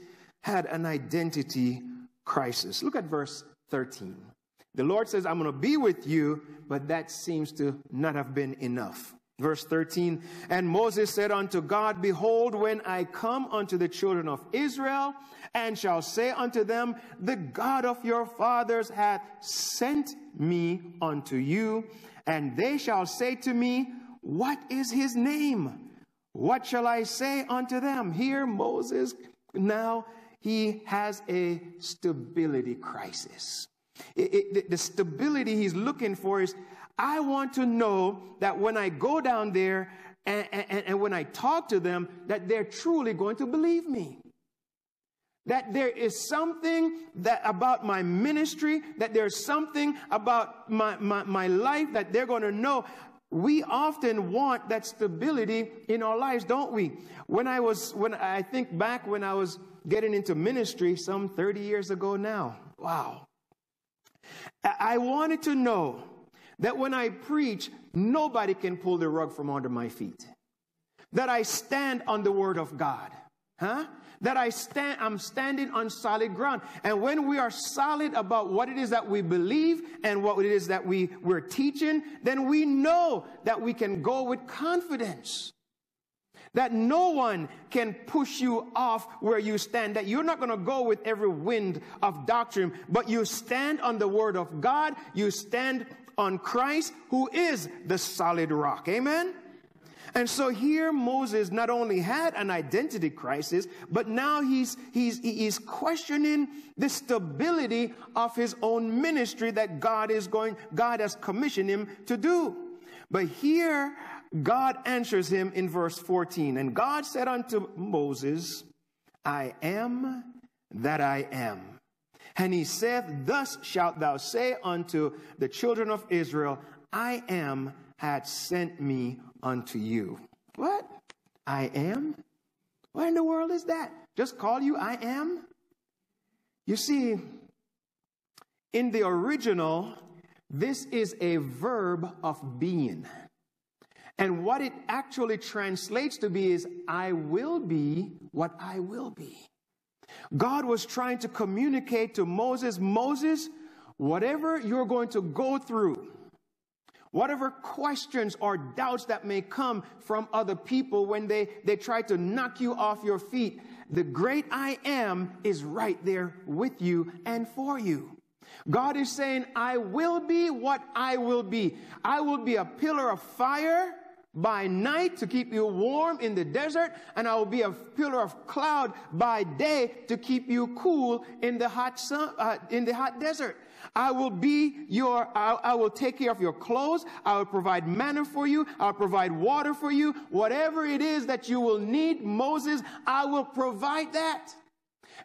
had 0.43 0.65
an 0.65 0.85
identity 0.87 1.81
crisis. 2.25 2.83
Look 2.83 2.95
at 2.95 3.05
verse 3.05 3.43
13. 3.69 4.15
The 4.75 4.83
Lord 4.83 5.09
says, 5.09 5.25
I'm 5.25 5.39
going 5.39 5.51
to 5.51 5.57
be 5.57 5.77
with 5.77 6.07
you, 6.07 6.41
but 6.67 6.87
that 6.87 7.11
seems 7.11 7.51
to 7.53 7.77
not 7.91 8.15
have 8.15 8.33
been 8.33 8.55
enough. 8.59 9.13
Verse 9.39 9.63
13, 9.65 10.21
and 10.51 10.67
Moses 10.69 11.09
said 11.09 11.31
unto 11.31 11.61
God, 11.61 11.99
Behold, 11.99 12.53
when 12.53 12.79
I 12.81 13.05
come 13.05 13.47
unto 13.51 13.75
the 13.75 13.87
children 13.87 14.27
of 14.27 14.45
Israel, 14.53 15.15
and 15.55 15.77
shall 15.77 16.03
say 16.03 16.29
unto 16.29 16.63
them, 16.63 16.95
The 17.19 17.35
God 17.35 17.83
of 17.83 18.05
your 18.05 18.27
fathers 18.27 18.89
hath 18.89 19.23
sent 19.41 20.11
me 20.37 20.81
unto 21.01 21.37
you, 21.37 21.85
and 22.27 22.55
they 22.55 22.77
shall 22.77 23.07
say 23.07 23.35
to 23.37 23.53
me, 23.53 23.89
What 24.21 24.59
is 24.69 24.91
his 24.91 25.15
name? 25.15 25.89
What 26.33 26.65
shall 26.65 26.85
I 26.85 27.03
say 27.03 27.43
unto 27.49 27.79
them? 27.79 28.11
Here 28.11 28.45
Moses 28.45 29.15
now 29.55 30.05
he 30.41 30.81
has 30.85 31.21
a 31.29 31.61
stability 31.79 32.75
crisis. 32.75 33.67
It, 34.15 34.57
it, 34.57 34.69
the 34.69 34.77
stability 34.77 35.55
he's 35.55 35.73
looking 35.73 36.15
for 36.15 36.41
is 36.41 36.55
I 36.97 37.19
want 37.19 37.53
to 37.53 37.65
know 37.65 38.21
that 38.39 38.57
when 38.57 38.75
I 38.75 38.89
go 38.89 39.21
down 39.21 39.53
there 39.53 39.91
and, 40.25 40.47
and, 40.51 40.83
and 40.85 40.99
when 40.99 41.13
I 41.13 41.23
talk 41.23 41.69
to 41.69 41.79
them, 41.79 42.09
that 42.27 42.47
they're 42.47 42.65
truly 42.65 43.13
going 43.13 43.37
to 43.37 43.45
believe 43.45 43.87
me 43.87 44.21
that 45.45 45.73
there 45.73 45.89
is 45.89 46.27
something 46.27 46.99
that 47.15 47.41
about 47.43 47.85
my 47.85 48.03
ministry, 48.03 48.81
that 48.97 49.13
there's 49.13 49.43
something 49.43 49.97
about 50.11 50.69
my, 50.69 50.95
my, 50.97 51.23
my 51.23 51.47
life 51.47 51.87
that 51.93 52.13
they're 52.13 52.27
going 52.27 52.43
to 52.43 52.51
know. 52.51 52.85
we 53.31 53.63
often 53.63 54.31
want 54.31 54.69
that 54.69 54.85
stability 54.85 55.71
in 55.87 56.03
our 56.03 56.17
lives, 56.17 56.43
don't 56.43 56.71
we? 56.71 56.91
When 57.27 57.47
I 57.47 57.59
was, 57.59 57.95
when 57.95 58.13
I 58.13 58.41
think 58.41 58.77
back 58.77 59.07
when 59.07 59.23
I 59.23 59.33
was 59.33 59.57
getting 59.87 60.13
into 60.13 60.35
ministry 60.35 60.95
some 60.95 61.29
30 61.29 61.59
years 61.61 61.91
ago 61.91 62.15
now, 62.15 62.57
wow. 62.77 63.27
I 64.63 64.97
wanted 64.97 65.41
to 65.43 65.55
know 65.55 66.03
that 66.59 66.77
when 66.77 66.93
I 66.93 67.09
preach, 67.09 67.69
nobody 67.93 68.53
can 68.53 68.77
pull 68.77 68.97
the 68.97 69.09
rug 69.09 69.33
from 69.33 69.49
under 69.49 69.69
my 69.69 69.89
feet. 69.89 70.27
That 71.13 71.29
I 71.29 71.41
stand 71.41 72.03
on 72.07 72.23
the 72.23 72.31
word 72.31 72.57
of 72.57 72.77
God. 72.77 73.11
Huh? 73.59 73.85
that 74.21 74.37
I 74.37 74.49
stand, 74.49 74.99
I'm 75.01 75.17
standing 75.17 75.71
on 75.71 75.89
solid 75.89 76.35
ground. 76.35 76.61
And 76.83 77.01
when 77.01 77.27
we 77.27 77.39
are 77.39 77.51
solid 77.51 78.13
about 78.13 78.51
what 78.51 78.69
it 78.69 78.77
is 78.77 78.91
that 78.91 79.07
we 79.07 79.21
believe 79.21 79.81
and 80.03 80.23
what 80.23 80.45
it 80.45 80.51
is 80.51 80.67
that 80.67 80.85
we, 80.85 81.09
we're 81.21 81.41
teaching, 81.41 82.03
then 82.23 82.45
we 82.45 82.65
know 82.65 83.25
that 83.43 83.59
we 83.59 83.73
can 83.73 84.01
go 84.01 84.23
with 84.23 84.45
confidence. 84.47 85.51
That 86.53 86.73
no 86.73 87.09
one 87.09 87.47
can 87.69 87.93
push 87.93 88.41
you 88.41 88.71
off 88.75 89.07
where 89.21 89.39
you 89.39 89.57
stand. 89.57 89.95
That 89.95 90.07
you're 90.07 90.23
not 90.23 90.39
going 90.39 90.51
to 90.51 90.57
go 90.57 90.81
with 90.81 90.99
every 91.05 91.29
wind 91.29 91.81
of 92.01 92.25
doctrine, 92.25 92.73
but 92.89 93.07
you 93.07 93.23
stand 93.23 93.79
on 93.81 93.97
the 93.97 94.07
word 94.07 94.35
of 94.35 94.59
God. 94.59 94.95
You 95.13 95.31
stand 95.31 95.85
on 96.17 96.37
Christ, 96.37 96.93
who 97.09 97.29
is 97.31 97.69
the 97.85 97.97
solid 97.97 98.51
rock. 98.51 98.89
Amen? 98.89 99.33
And 100.13 100.29
so 100.29 100.49
here 100.49 100.91
Moses 100.91 101.51
not 101.51 101.69
only 101.69 101.99
had 101.99 102.33
an 102.35 102.51
identity 102.51 103.09
crisis, 103.09 103.67
but 103.89 104.09
now 104.09 104.41
he's, 104.41 104.75
he's, 104.93 105.19
he's 105.19 105.57
questioning 105.57 106.49
the 106.77 106.89
stability 106.89 107.93
of 108.15 108.35
his 108.35 108.55
own 108.61 109.01
ministry 109.01 109.51
that 109.51 109.79
God 109.79 110.11
is 110.11 110.27
going, 110.27 110.57
God 110.75 110.99
has 110.99 111.15
commissioned 111.15 111.69
him 111.69 111.87
to 112.07 112.17
do. 112.17 112.57
But 113.09 113.27
here 113.27 113.95
God 114.43 114.77
answers 114.85 115.27
him 115.27 115.51
in 115.53 115.69
verse 115.69 115.97
14. 115.97 116.57
And 116.57 116.73
God 116.73 117.05
said 117.05 117.27
unto 117.27 117.69
Moses, 117.75 118.63
I 119.25 119.53
am 119.61 120.23
that 120.73 121.01
I 121.01 121.27
am. 121.31 121.79
And 122.37 122.53
he 122.53 122.63
said, 122.63 123.25
Thus 123.25 123.57
shalt 123.61 123.99
thou 123.99 124.17
say 124.17 124.55
unto 124.63 125.11
the 125.37 125.49
children 125.49 125.89
of 125.89 126.05
Israel, 126.09 126.59
I 126.93 127.23
am 127.27 127.73
had 127.97 128.25
sent 128.25 128.79
me 128.79 129.19
unto 129.43 129.77
you. 129.77 130.17
What? 130.55 130.87
I 131.45 131.65
am? 131.75 132.15
What 132.93 133.07
in 133.07 133.13
the 133.13 133.23
world 133.23 133.51
is 133.51 133.65
that? 133.65 133.91
Just 134.15 134.37
call 134.37 134.61
you 134.61 134.77
I 134.77 134.97
am? 135.01 135.45
You 136.67 136.75
see, 136.75 137.17
in 138.73 138.91
the 138.91 139.05
original, 139.05 139.93
this 140.49 140.85
is 140.85 141.15
a 141.19 141.37
verb 141.37 142.09
of 142.23 142.59
being. 142.59 143.05
And 144.21 144.45
what 144.45 144.61
it 144.61 144.71
actually 144.87 145.39
translates 145.39 146.19
to 146.19 146.29
be 146.29 146.51
is, 146.51 146.67
I 146.87 147.11
will 147.11 147.59
be 147.59 148.11
what 148.29 148.51
I 148.59 148.79
will 148.79 149.09
be. 149.09 149.47
God 150.37 150.63
was 150.63 150.85
trying 150.85 151.17
to 151.19 151.27
communicate 151.27 152.13
to 152.15 152.25
Moses, 152.25 152.77
Moses, 152.77 153.49
whatever 153.97 154.59
you're 154.59 154.85
going 154.85 155.09
to 155.09 155.23
go 155.23 155.57
through, 155.57 156.11
Whatever 157.11 157.51
questions 157.51 158.37
or 158.39 158.55
doubts 158.55 159.03
that 159.05 159.25
may 159.25 159.41
come 159.41 159.83
from 159.99 160.29
other 160.31 160.55
people 160.55 161.05
when 161.05 161.27
they, 161.27 161.49
they 161.65 161.75
try 161.75 162.01
to 162.03 162.17
knock 162.17 162.61
you 162.61 162.73
off 162.73 163.03
your 163.03 163.19
feet, 163.19 163.59
the 163.89 164.03
great 164.03 164.45
I 164.49 164.79
am 164.85 165.33
is 165.43 165.61
right 165.65 165.99
there 166.05 166.33
with 166.45 166.81
you 166.81 167.11
and 167.25 167.45
for 167.49 167.77
you. 167.77 168.15
God 168.69 168.95
is 168.95 169.11
saying, 169.11 169.45
I 169.57 169.75
will 169.75 170.21
be 170.21 170.49
what 170.49 170.81
I 170.95 171.17
will 171.17 171.43
be. 171.43 171.75
I 172.03 172.21
will 172.21 172.37
be 172.37 172.55
a 172.55 172.63
pillar 172.63 173.11
of 173.11 173.21
fire 173.21 173.93
by 174.33 174.65
night 174.65 175.17
to 175.17 175.27
keep 175.27 175.53
you 175.53 175.65
warm 175.65 176.19
in 176.21 176.33
the 176.35 176.45
desert, 176.45 176.93
and 177.15 177.27
I 177.27 177.35
will 177.35 177.45
be 177.45 177.63
a 177.63 177.71
pillar 177.71 178.21
of 178.21 178.47
cloud 178.47 178.93
by 179.13 179.43
day 179.43 179.91
to 180.07 180.17
keep 180.17 180.49
you 180.49 180.67
cool 180.75 181.25
in 181.41 181.57
the 181.57 181.67
hot 181.67 181.99
sun, 181.99 182.33
uh, 182.37 182.57
in 182.69 182.85
the 182.85 182.93
hot 182.93 183.19
desert. 183.19 183.57
I 183.95 184.11
will 184.11 184.29
be 184.29 184.85
your, 184.87 185.27
I, 185.35 185.57
I, 185.63 185.73
will 185.73 185.89
take 185.89 186.19
care 186.19 186.31
of 186.31 186.39
your 186.39 186.53
clothes. 186.53 187.05
I 187.25 187.37
will 187.37 187.45
provide 187.45 187.87
manna 187.87 188.23
for 188.23 188.47
you. 188.47 188.65
I'll 188.79 188.93
provide 188.93 189.31
water 189.31 189.73
for 189.73 189.91
you. 189.91 190.13
Whatever 190.29 190.85
it 190.85 191.01
is 191.01 191.25
that 191.25 191.49
you 191.49 191.59
will 191.59 191.79
need, 191.79 192.23
Moses, 192.23 192.81
I 193.07 193.25
will 193.25 193.43
provide 193.43 194.13
that. 194.13 194.53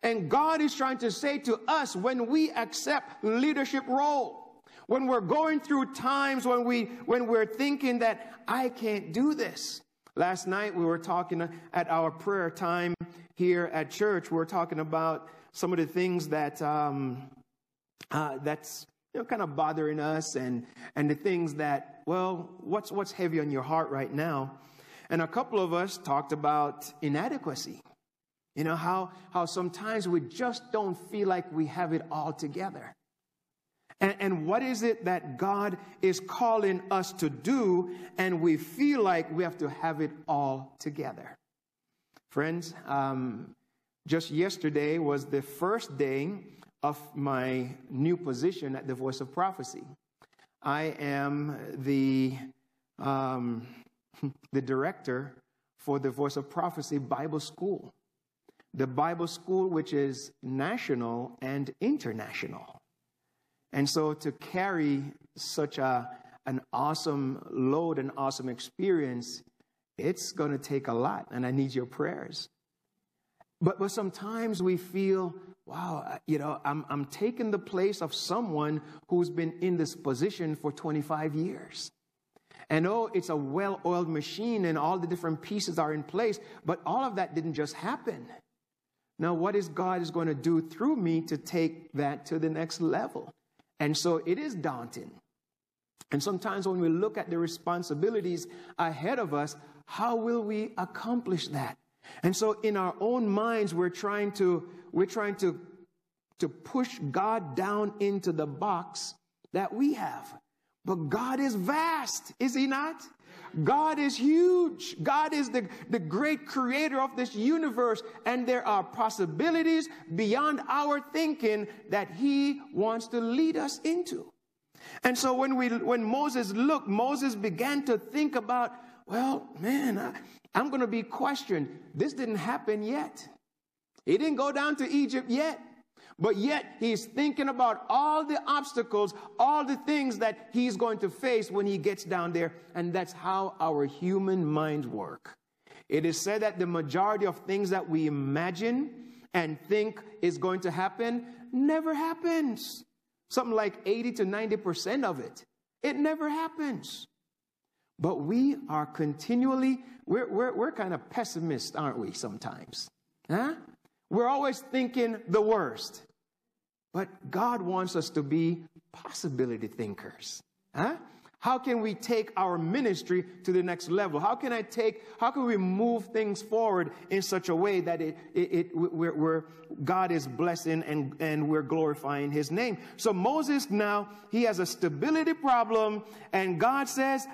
And 0.02 0.30
God 0.30 0.60
is 0.60 0.74
trying 0.74 0.98
to 0.98 1.10
say 1.10 1.38
to 1.40 1.60
us 1.68 1.94
when 1.94 2.26
we 2.26 2.50
accept 2.52 3.22
leadership 3.22 3.86
role, 3.86 4.45
when 4.86 5.06
we're 5.06 5.20
going 5.20 5.60
through 5.60 5.92
times 5.94 6.46
when 6.46 6.64
we 6.64 6.84
when 7.06 7.26
we're 7.26 7.46
thinking 7.46 7.98
that 8.00 8.34
I 8.46 8.68
can't 8.68 9.12
do 9.12 9.34
this. 9.34 9.80
Last 10.14 10.46
night 10.46 10.74
we 10.74 10.84
were 10.84 10.98
talking 10.98 11.48
at 11.72 11.90
our 11.90 12.10
prayer 12.10 12.50
time 12.50 12.94
here 13.34 13.70
at 13.72 13.90
church. 13.90 14.30
We 14.30 14.36
were 14.36 14.46
talking 14.46 14.80
about 14.80 15.28
some 15.52 15.72
of 15.72 15.78
the 15.78 15.86
things 15.86 16.28
that 16.28 16.62
um, 16.62 17.30
uh, 18.10 18.38
that's 18.42 18.86
you 19.12 19.20
know, 19.20 19.24
kind 19.24 19.42
of 19.42 19.56
bothering 19.56 20.00
us, 20.00 20.36
and 20.36 20.66
and 20.94 21.10
the 21.10 21.14
things 21.14 21.54
that 21.54 22.02
well, 22.06 22.48
what's 22.60 22.92
what's 22.92 23.12
heavy 23.12 23.40
on 23.40 23.50
your 23.50 23.62
heart 23.62 23.90
right 23.90 24.12
now. 24.12 24.58
And 25.10 25.22
a 25.22 25.26
couple 25.26 25.60
of 25.60 25.72
us 25.72 25.98
talked 25.98 26.32
about 26.32 26.92
inadequacy. 27.02 27.80
You 28.54 28.64
know 28.64 28.76
how 28.76 29.10
how 29.30 29.44
sometimes 29.44 30.08
we 30.08 30.20
just 30.20 30.72
don't 30.72 30.96
feel 31.10 31.28
like 31.28 31.50
we 31.52 31.66
have 31.66 31.92
it 31.92 32.02
all 32.10 32.32
together. 32.32 32.95
And, 34.00 34.14
and, 34.20 34.46
what 34.46 34.62
is 34.62 34.82
it 34.82 35.06
that 35.06 35.38
God 35.38 35.78
is 36.02 36.20
calling 36.20 36.82
us 36.90 37.12
to 37.14 37.30
do, 37.30 37.90
and 38.18 38.42
we 38.42 38.58
feel 38.58 39.02
like 39.02 39.34
we 39.34 39.42
have 39.42 39.56
to 39.58 39.70
have 39.70 40.02
it 40.02 40.10
all 40.28 40.76
together? 40.78 41.34
Friends, 42.30 42.74
um, 42.86 43.54
just 44.06 44.30
yesterday 44.30 44.98
was 44.98 45.24
the 45.24 45.40
first 45.40 45.96
day 45.96 46.32
of 46.82 47.00
my 47.16 47.70
new 47.90 48.16
position 48.16 48.76
at 48.76 48.86
the 48.86 48.94
Voice 48.94 49.22
of 49.22 49.32
Prophecy. 49.32 49.82
I 50.62 50.94
am 50.98 51.58
the, 51.78 52.36
um, 52.98 53.66
the 54.52 54.60
director 54.60 55.32
for 55.78 55.98
the 55.98 56.10
Voice 56.10 56.36
of 56.36 56.50
Prophecy 56.50 56.98
Bible 56.98 57.40
School, 57.40 57.94
the 58.74 58.86
Bible 58.86 59.26
school 59.26 59.68
which 59.68 59.92
is 59.92 60.32
national 60.42 61.38
and 61.40 61.72
international. 61.80 62.75
And 63.72 63.88
so 63.88 64.14
to 64.14 64.32
carry 64.32 65.02
such 65.36 65.78
a, 65.78 66.08
an 66.46 66.60
awesome 66.72 67.44
load 67.50 67.98
and 67.98 68.10
awesome 68.16 68.48
experience, 68.48 69.42
it's 69.98 70.32
going 70.32 70.50
to 70.50 70.58
take 70.58 70.88
a 70.88 70.92
lot, 70.92 71.26
and 71.30 71.46
I 71.46 71.50
need 71.50 71.74
your 71.74 71.86
prayers. 71.86 72.48
But, 73.60 73.78
but 73.78 73.90
sometimes 73.90 74.62
we 74.62 74.76
feel, 74.76 75.34
wow, 75.64 76.18
you 76.26 76.38
know, 76.38 76.60
I'm, 76.64 76.84
I'm 76.90 77.06
taking 77.06 77.50
the 77.50 77.58
place 77.58 78.02
of 78.02 78.14
someone 78.14 78.82
who's 79.08 79.30
been 79.30 79.54
in 79.60 79.76
this 79.78 79.94
position 79.94 80.54
for 80.54 80.70
25 80.70 81.34
years. 81.34 81.90
And 82.68 82.86
oh, 82.86 83.10
it's 83.14 83.28
a 83.28 83.36
well 83.36 83.80
oiled 83.86 84.08
machine 84.08 84.64
and 84.66 84.76
all 84.76 84.98
the 84.98 85.06
different 85.06 85.40
pieces 85.40 85.78
are 85.78 85.94
in 85.94 86.02
place, 86.02 86.38
but 86.64 86.80
all 86.84 87.04
of 87.04 87.16
that 87.16 87.34
didn't 87.34 87.54
just 87.54 87.74
happen. 87.74 88.26
Now, 89.18 89.32
what 89.32 89.56
is 89.56 89.68
God 89.68 90.02
is 90.02 90.10
going 90.10 90.26
to 90.26 90.34
do 90.34 90.60
through 90.60 90.96
me 90.96 91.22
to 91.22 91.38
take 91.38 91.90
that 91.92 92.26
to 92.26 92.38
the 92.38 92.50
next 92.50 92.80
level? 92.80 93.32
And 93.80 93.96
so 93.96 94.22
it 94.24 94.38
is 94.38 94.54
daunting. 94.54 95.10
And 96.12 96.22
sometimes 96.22 96.68
when 96.68 96.80
we 96.80 96.88
look 96.88 97.18
at 97.18 97.30
the 97.30 97.38
responsibilities 97.38 98.46
ahead 98.78 99.18
of 99.18 99.34
us, 99.34 99.56
how 99.86 100.16
will 100.16 100.42
we 100.42 100.72
accomplish 100.78 101.48
that? 101.48 101.76
And 102.22 102.36
so 102.36 102.60
in 102.62 102.76
our 102.76 102.94
own 103.00 103.28
minds, 103.28 103.74
we're 103.74 103.90
trying 103.90 104.32
to, 104.32 104.68
we're 104.92 105.06
trying 105.06 105.34
to, 105.36 105.60
to 106.38 106.48
push 106.48 106.98
God 107.10 107.56
down 107.56 107.94
into 108.00 108.32
the 108.32 108.46
box 108.46 109.14
that 109.52 109.72
we 109.72 109.94
have. 109.94 110.32
But 110.84 111.08
God 111.08 111.40
is 111.40 111.54
vast, 111.54 112.32
is 112.38 112.54
he 112.54 112.66
not? 112.66 113.02
God 113.64 113.98
is 113.98 114.16
huge. 114.16 114.96
God 115.02 115.32
is 115.32 115.50
the, 115.50 115.68
the 115.90 115.98
great 115.98 116.46
creator 116.46 117.00
of 117.00 117.16
this 117.16 117.34
universe, 117.34 118.02
and 118.26 118.46
there 118.46 118.66
are 118.66 118.84
possibilities 118.84 119.88
beyond 120.14 120.60
our 120.68 121.00
thinking 121.12 121.66
that 121.90 122.10
He 122.10 122.60
wants 122.74 123.08
to 123.08 123.20
lead 123.20 123.56
us 123.56 123.80
into. 123.84 124.32
And 125.04 125.16
so 125.16 125.34
when 125.34 125.56
we 125.56 125.68
when 125.68 126.04
Moses 126.04 126.52
looked, 126.52 126.86
Moses 126.86 127.34
began 127.34 127.84
to 127.86 127.98
think 127.98 128.36
about, 128.36 128.72
well, 129.06 129.48
man, 129.58 129.98
I, 129.98 130.12
I'm 130.54 130.68
going 130.68 130.80
to 130.80 130.86
be 130.86 131.02
questioned. 131.02 131.68
This 131.94 132.12
didn't 132.12 132.36
happen 132.36 132.82
yet. 132.82 133.26
He 134.04 134.16
didn't 134.18 134.36
go 134.36 134.52
down 134.52 134.76
to 134.76 134.88
Egypt 134.88 135.28
yet. 135.30 135.60
But 136.18 136.36
yet 136.36 136.76
he's 136.80 137.04
thinking 137.04 137.48
about 137.48 137.84
all 137.90 138.24
the 138.24 138.42
obstacles, 138.46 139.12
all 139.38 139.64
the 139.64 139.76
things 139.76 140.18
that 140.18 140.48
he's 140.52 140.76
going 140.76 140.98
to 141.00 141.10
face 141.10 141.50
when 141.50 141.66
he 141.66 141.76
gets 141.76 142.04
down 142.04 142.32
there. 142.32 142.54
And 142.74 142.92
that's 142.92 143.12
how 143.12 143.54
our 143.60 143.84
human 143.84 144.44
minds 144.44 144.86
work. 144.86 145.34
It 145.88 146.06
is 146.06 146.18
said 146.18 146.42
that 146.42 146.58
the 146.58 146.66
majority 146.66 147.26
of 147.26 147.36
things 147.40 147.70
that 147.70 147.88
we 147.88 148.06
imagine 148.06 148.90
and 149.34 149.60
think 149.68 150.00
is 150.22 150.38
going 150.38 150.60
to 150.60 150.70
happen 150.70 151.26
never 151.52 151.94
happens. 151.94 152.82
Something 153.30 153.54
like 153.54 153.74
80 153.84 154.12
to 154.12 154.24
90% 154.24 155.04
of 155.04 155.20
it. 155.20 155.44
It 155.82 155.96
never 155.96 156.28
happens. 156.30 157.06
But 157.98 158.22
we 158.22 158.56
are 158.68 158.86
continually, 158.86 159.84
we're, 160.06 160.28
we're, 160.28 160.54
we're 160.54 160.72
kind 160.72 160.94
of 160.94 161.08
pessimists, 161.10 161.76
aren't 161.76 161.98
we, 161.98 162.12
sometimes? 162.12 162.88
Huh? 163.30 163.54
We're 164.10 164.28
always 164.28 164.60
thinking 164.60 165.18
the 165.28 165.40
worst. 165.40 166.05
But 166.96 167.30
God 167.30 167.60
wants 167.60 167.94
us 167.94 168.08
to 168.08 168.22
be 168.22 168.64
possibility 168.90 169.66
thinkers. 169.66 170.42
Huh? 170.74 170.96
How 171.40 171.58
can 171.58 171.82
we 171.82 171.92
take 171.92 172.32
our 172.38 172.56
ministry 172.56 173.26
to 173.44 173.52
the 173.52 173.62
next 173.62 173.90
level? 173.90 174.18
How 174.18 174.34
can 174.34 174.50
I 174.50 174.62
take, 174.62 175.02
how 175.20 175.30
can 175.30 175.44
we 175.44 175.58
move 175.58 176.06
things 176.06 176.40
forward 176.40 176.92
in 177.10 177.20
such 177.20 177.50
a 177.50 177.54
way 177.54 177.82
that 177.82 178.00
it, 178.00 178.16
it, 178.32 178.40
it 178.40 178.74
we're, 178.74 179.12
we're, 179.12 179.44
God 179.84 180.10
is 180.10 180.26
blessing 180.26 180.82
and, 180.84 181.14
and 181.20 181.46
we're 181.46 181.60
glorifying 181.60 182.30
his 182.30 182.50
name? 182.50 182.78
So 182.96 183.12
Moses 183.12 183.68
now, 183.68 184.08
he 184.30 184.44
has 184.44 184.58
a 184.58 184.64
stability 184.64 185.34
problem 185.34 186.02
and 186.32 186.58
God 186.58 186.88
says, 186.88 187.26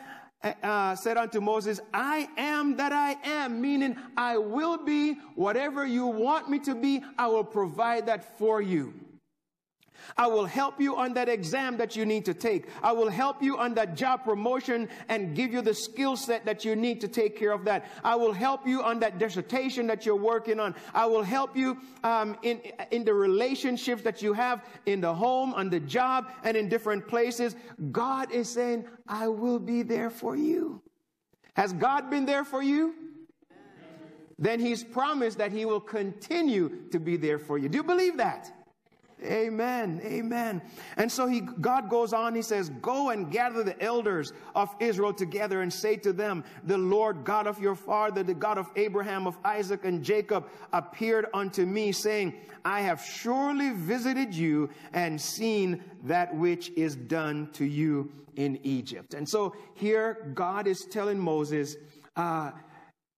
uh, 0.43 0.97
said 0.97 1.17
unto 1.17 1.41
Moses, 1.41 1.79
I 1.95 2.29
am 2.37 2.79
that 2.79 2.93
I 2.93 3.17
am, 3.23 3.61
meaning 3.61 3.95
I 4.17 4.39
will 4.39 4.85
be 4.85 5.21
whatever 5.37 5.87
you 5.87 6.09
want 6.09 6.51
me 6.51 6.59
to 6.59 6.75
be, 6.75 7.05
I 7.17 7.29
will 7.29 7.45
provide 7.45 8.07
that 8.07 8.37
for 8.41 8.61
you. 8.61 8.95
I 10.17 10.27
will 10.27 10.47
help 10.47 10.81
you 10.81 10.97
on 10.97 11.15
that 11.15 11.29
exam 11.29 11.77
that 11.79 11.97
you 11.97 12.05
need 12.05 12.25
to 12.27 12.35
take. 12.35 12.69
I 12.83 12.93
will 12.93 13.09
help 13.11 13.43
you 13.43 13.59
on 13.59 13.75
that 13.75 13.97
job 13.97 14.25
promotion 14.25 14.89
and 15.09 15.35
give 15.35 15.53
you 15.53 15.63
the 15.63 15.75
skill 15.75 16.17
set 16.17 16.45
that 16.45 16.65
you 16.65 16.77
need 16.77 17.01
to 17.01 17.09
take 17.09 17.37
care 17.37 17.53
of 17.53 17.65
that. 17.65 17.87
I 18.05 18.17
will 18.17 18.33
help 18.33 18.67
you 18.67 18.83
on 18.83 19.01
that 19.01 19.19
dissertation 19.19 19.87
that 19.87 20.05
you're 20.07 20.17
working 20.17 20.61
on. 20.61 20.75
I 20.95 21.07
will 21.07 21.23
help 21.23 21.57
you 21.57 21.79
um, 22.05 22.37
in, 22.43 22.61
in 22.91 23.05
the 23.05 23.15
relationships 23.15 24.03
that 24.03 24.23
you 24.23 24.33
have 24.33 24.65
in 24.87 25.01
the 25.01 25.15
home, 25.15 25.55
on 25.55 25.71
the 25.71 25.81
job, 25.81 26.31
and 26.45 26.57
in 26.57 26.69
different 26.69 27.07
places. 27.07 27.57
God 27.91 28.33
is 28.33 28.49
saying, 28.49 28.87
I 29.09 29.29
will 29.29 29.59
be 29.59 29.83
there 29.83 30.11
for 30.11 30.37
you. 30.37 30.83
Has 31.55 31.73
God 31.73 32.11
been 32.11 32.25
there 32.25 32.45
for 32.45 32.63
you? 32.63 32.95
Then 34.39 34.59
He's 34.59 34.83
promised 34.83 35.39
that 35.39 35.53
He 35.53 35.65
will 35.65 35.81
continue 35.81 36.89
to 36.91 36.99
be 36.99 37.17
there 37.17 37.39
for 37.39 37.59
you. 37.59 37.69
Do 37.69 37.77
you 37.77 37.85
believe 37.85 38.17
that? 38.17 38.51
Amen. 39.25 40.01
Amen. 40.05 40.63
And 40.97 41.11
so 41.11 41.27
he, 41.27 41.41
God 41.41 41.89
goes 41.89 42.13
on, 42.13 42.35
he 42.35 42.43
says, 42.43 42.71
Go 42.81 43.11
and 43.11 43.31
gather 43.31 43.63
the 43.63 43.81
elders 43.83 44.33
of 44.55 44.75
Israel 44.81 45.13
together 45.13 45.63
and 45.63 45.73
say 45.73 45.97
to 45.97 46.13
them, 46.13 46.45
The 46.65 46.79
Lord 46.79 47.25
God 47.25 47.47
of 47.47 47.59
your 47.59 47.75
father, 47.75 48.23
the 48.23 48.35
God 48.35 48.59
of 48.59 48.71
Abraham, 48.77 49.27
of 49.27 49.39
Isaac, 49.45 49.85
and 49.85 50.03
Jacob, 50.03 50.49
appeared 50.73 51.27
unto 51.35 51.65
me, 51.65 51.93
saying, 51.93 52.35
I 52.65 52.81
have 52.83 53.03
surely 53.03 53.71
visited 53.71 54.35
you 54.35 54.71
and 54.93 55.21
seen 55.21 55.83
that 56.05 56.35
which 56.35 56.71
is 56.71 56.97
done 56.97 57.51
to 57.53 57.65
you 57.65 58.11
in 58.37 58.59
Egypt. 58.63 59.15
And 59.15 59.29
so 59.29 59.55
here 59.75 60.33
God 60.35 60.67
is 60.67 60.87
telling 60.91 61.19
Moses, 61.19 61.77
uh, 62.17 62.53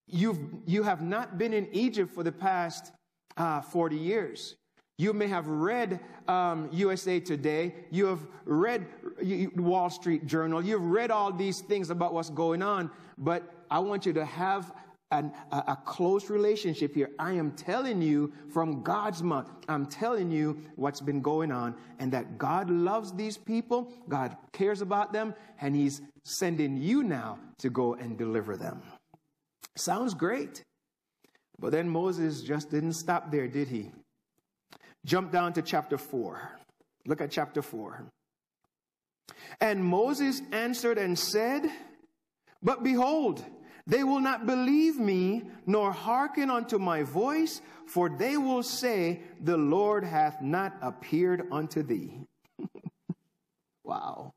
you've, 0.07 0.39
you 0.67 0.83
have 0.83 1.03
not 1.03 1.39
been 1.39 1.53
in 1.53 1.69
Egypt 1.73 2.15
for 2.15 2.23
the 2.23 2.33
past 2.33 2.93
uh, 3.37 3.61
40 3.61 3.97
years. 3.97 4.57
You 4.97 5.13
may 5.13 5.27
have 5.27 5.49
read 5.49 6.01
um, 6.29 6.69
USA 6.73 7.19
Today. 7.19 7.75
You 7.91 8.07
have 8.07 8.21
read 8.45 8.87
Wall 9.57 9.91
Street 9.91 10.27
Journal. 10.27 10.65
You've 10.65 10.85
read 10.85 11.11
all 11.11 11.33
these 11.33 11.61
things 11.61 11.91
about 11.91 12.15
what's 12.15 12.31
going 12.31 12.63
on. 12.63 12.91
But 13.19 13.43
I 13.71 13.81
want 13.81 14.07
you 14.07 14.13
to 14.13 14.25
have 14.25 14.73
an, 15.11 15.33
a, 15.51 15.57
a 15.69 15.79
close 15.85 16.31
relationship 16.31 16.95
here. 16.95 17.11
I 17.19 17.33
am 17.33 17.53
telling 17.53 18.01
you 18.01 18.33
from 18.53 18.83
God's 18.83 19.23
mouth, 19.23 19.51
I'm 19.69 19.87
telling 19.87 20.31
you 20.31 20.61
what's 20.77 21.01
been 21.01 21.21
going 21.21 21.51
on 21.51 21.75
and 21.99 22.13
that 22.13 22.39
God 22.39 22.71
loves 22.71 23.13
these 23.13 23.37
people, 23.37 23.93
God 24.09 24.37
cares 24.53 24.81
about 24.81 25.13
them, 25.13 25.35
and 25.61 25.75
He's 25.75 26.01
sending 26.25 26.77
you 26.77 27.03
now 27.03 27.39
to 27.59 27.71
go 27.71 27.95
and 27.95 28.17
deliver 28.17 28.57
them. 28.57 28.83
Sounds 29.77 30.15
great. 30.15 30.63
But 31.59 31.73
then 31.73 31.89
Moses 31.89 32.43
just 32.43 32.71
didn't 32.71 32.95
stop 32.95 33.31
there, 33.31 33.47
did 33.49 33.69
he? 33.69 33.91
Jump 35.05 35.31
down 35.31 35.53
to 35.55 35.63
chapter 35.63 35.99
4. 35.99 36.59
Look 37.07 37.21
at 37.21 37.31
chapter 37.31 37.63
4. 37.63 38.05
And 39.61 39.85
Moses 39.85 40.41
answered 40.53 40.99
and 40.99 41.19
said, 41.19 41.71
But 42.63 42.83
behold, 42.83 43.45
they 43.87 44.03
will 44.03 44.21
not 44.21 44.47
believe 44.47 44.99
me, 44.99 45.43
nor 45.67 45.93
hearken 45.93 46.51
unto 46.51 46.79
my 46.79 47.03
voice, 47.03 47.61
for 47.87 48.09
they 48.09 48.37
will 48.37 48.63
say, 48.63 49.21
The 49.41 49.57
Lord 49.57 50.05
hath 50.05 50.41
not 50.41 50.75
appeared 50.81 51.47
unto 51.53 51.83
thee. 51.83 52.21
wow. 53.85 54.33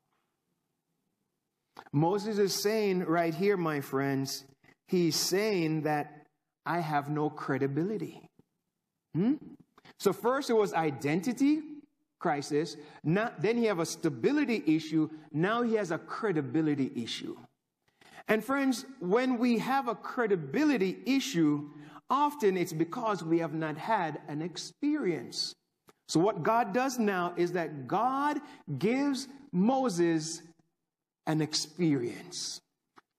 Moses 1.92 2.38
is 2.38 2.54
saying 2.54 3.04
right 3.04 3.34
here, 3.34 3.56
my 3.56 3.80
friends, 3.80 4.44
he's 4.86 5.16
saying 5.16 5.82
that 5.82 6.26
I 6.66 6.80
have 6.80 7.08
no 7.08 7.30
credibility. 7.30 8.28
Hmm? 9.14 9.34
So 9.98 10.12
first 10.12 10.50
it 10.50 10.54
was 10.54 10.72
identity 10.72 11.62
crisis. 12.18 12.76
Then 13.04 13.56
he 13.56 13.64
have 13.64 13.78
a 13.78 13.86
stability 13.86 14.62
issue. 14.66 15.08
Now 15.32 15.62
he 15.62 15.74
has 15.74 15.90
a 15.90 15.98
credibility 15.98 16.92
issue. 16.96 17.36
And 18.26 18.44
friends, 18.44 18.84
when 19.00 19.38
we 19.38 19.58
have 19.58 19.88
a 19.88 19.94
credibility 19.94 20.98
issue, 21.06 21.70
often 22.10 22.56
it's 22.56 22.72
because 22.72 23.22
we 23.22 23.38
have 23.38 23.54
not 23.54 23.78
had 23.78 24.20
an 24.28 24.42
experience. 24.42 25.54
So 26.08 26.20
what 26.20 26.42
God 26.42 26.72
does 26.72 26.98
now 26.98 27.34
is 27.36 27.52
that 27.52 27.86
God 27.86 28.38
gives 28.78 29.28
Moses 29.52 30.42
an 31.26 31.40
experience. 31.40 32.60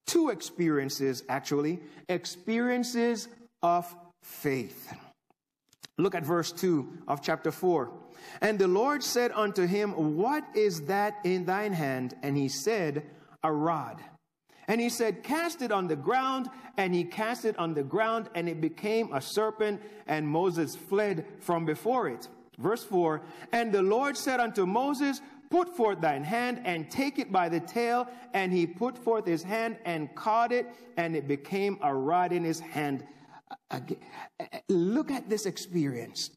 Two 0.08 0.30
experiences, 0.30 1.24
actually, 1.30 1.80
experiences 2.08 3.28
of 3.62 3.96
faith. 4.24 4.92
Look 6.00 6.16
at 6.16 6.26
verse 6.26 6.54
2 6.54 7.04
of 7.10 7.22
chapter 7.22 7.52
4. 7.52 7.92
And 8.42 8.58
the 8.58 8.70
Lord 8.70 9.04
said 9.04 9.32
unto 9.36 9.68
him, 9.68 10.16
What 10.16 10.46
is 10.56 10.82
that 10.84 11.16
in 11.26 11.44
thine 11.44 11.74
hand? 11.74 12.16
And 12.24 12.38
he 12.38 12.48
said, 12.48 13.04
A 13.44 13.52
rod. 13.52 14.02
And 14.70 14.80
he 14.80 14.88
said, 14.88 15.24
Cast 15.24 15.62
it 15.62 15.74
on 15.74 15.88
the 15.88 15.98
ground. 15.98 16.50
And 16.78 16.96
he 16.96 17.04
cast 17.04 17.44
it 17.44 17.60
on 17.60 17.74
the 17.74 17.84
ground, 17.84 18.30
and 18.34 18.48
it 18.48 18.62
became 18.62 19.12
a 19.12 19.20
serpent, 19.20 19.82
and 20.08 20.26
Moses 20.26 20.74
fled 20.74 21.26
from 21.42 21.66
before 21.66 22.08
it. 22.08 22.30
Verse 22.58 22.84
4 22.86 23.22
And 23.52 23.74
the 23.74 23.82
Lord 23.82 24.16
said 24.16 24.40
unto 24.40 24.66
Moses, 24.66 25.22
Put 25.50 25.76
forth 25.76 26.00
thine 26.00 26.24
hand 26.24 26.62
and 26.64 26.90
take 26.90 27.20
it 27.20 27.30
by 27.30 27.50
the 27.50 27.60
tail. 27.60 28.08
And 28.34 28.54
he 28.54 28.66
put 28.66 28.98
forth 28.98 29.26
his 29.26 29.44
hand 29.44 29.76
and 29.84 30.16
caught 30.16 30.54
it, 30.54 30.68
and 30.96 31.14
it 31.14 31.28
became 31.28 31.78
a 31.82 31.94
rod 31.94 32.32
in 32.32 32.46
his 32.46 32.62
hand 32.62 33.04
Look 34.68 35.12
at 35.12 35.30
this 35.30 35.46
experience. 35.46 36.32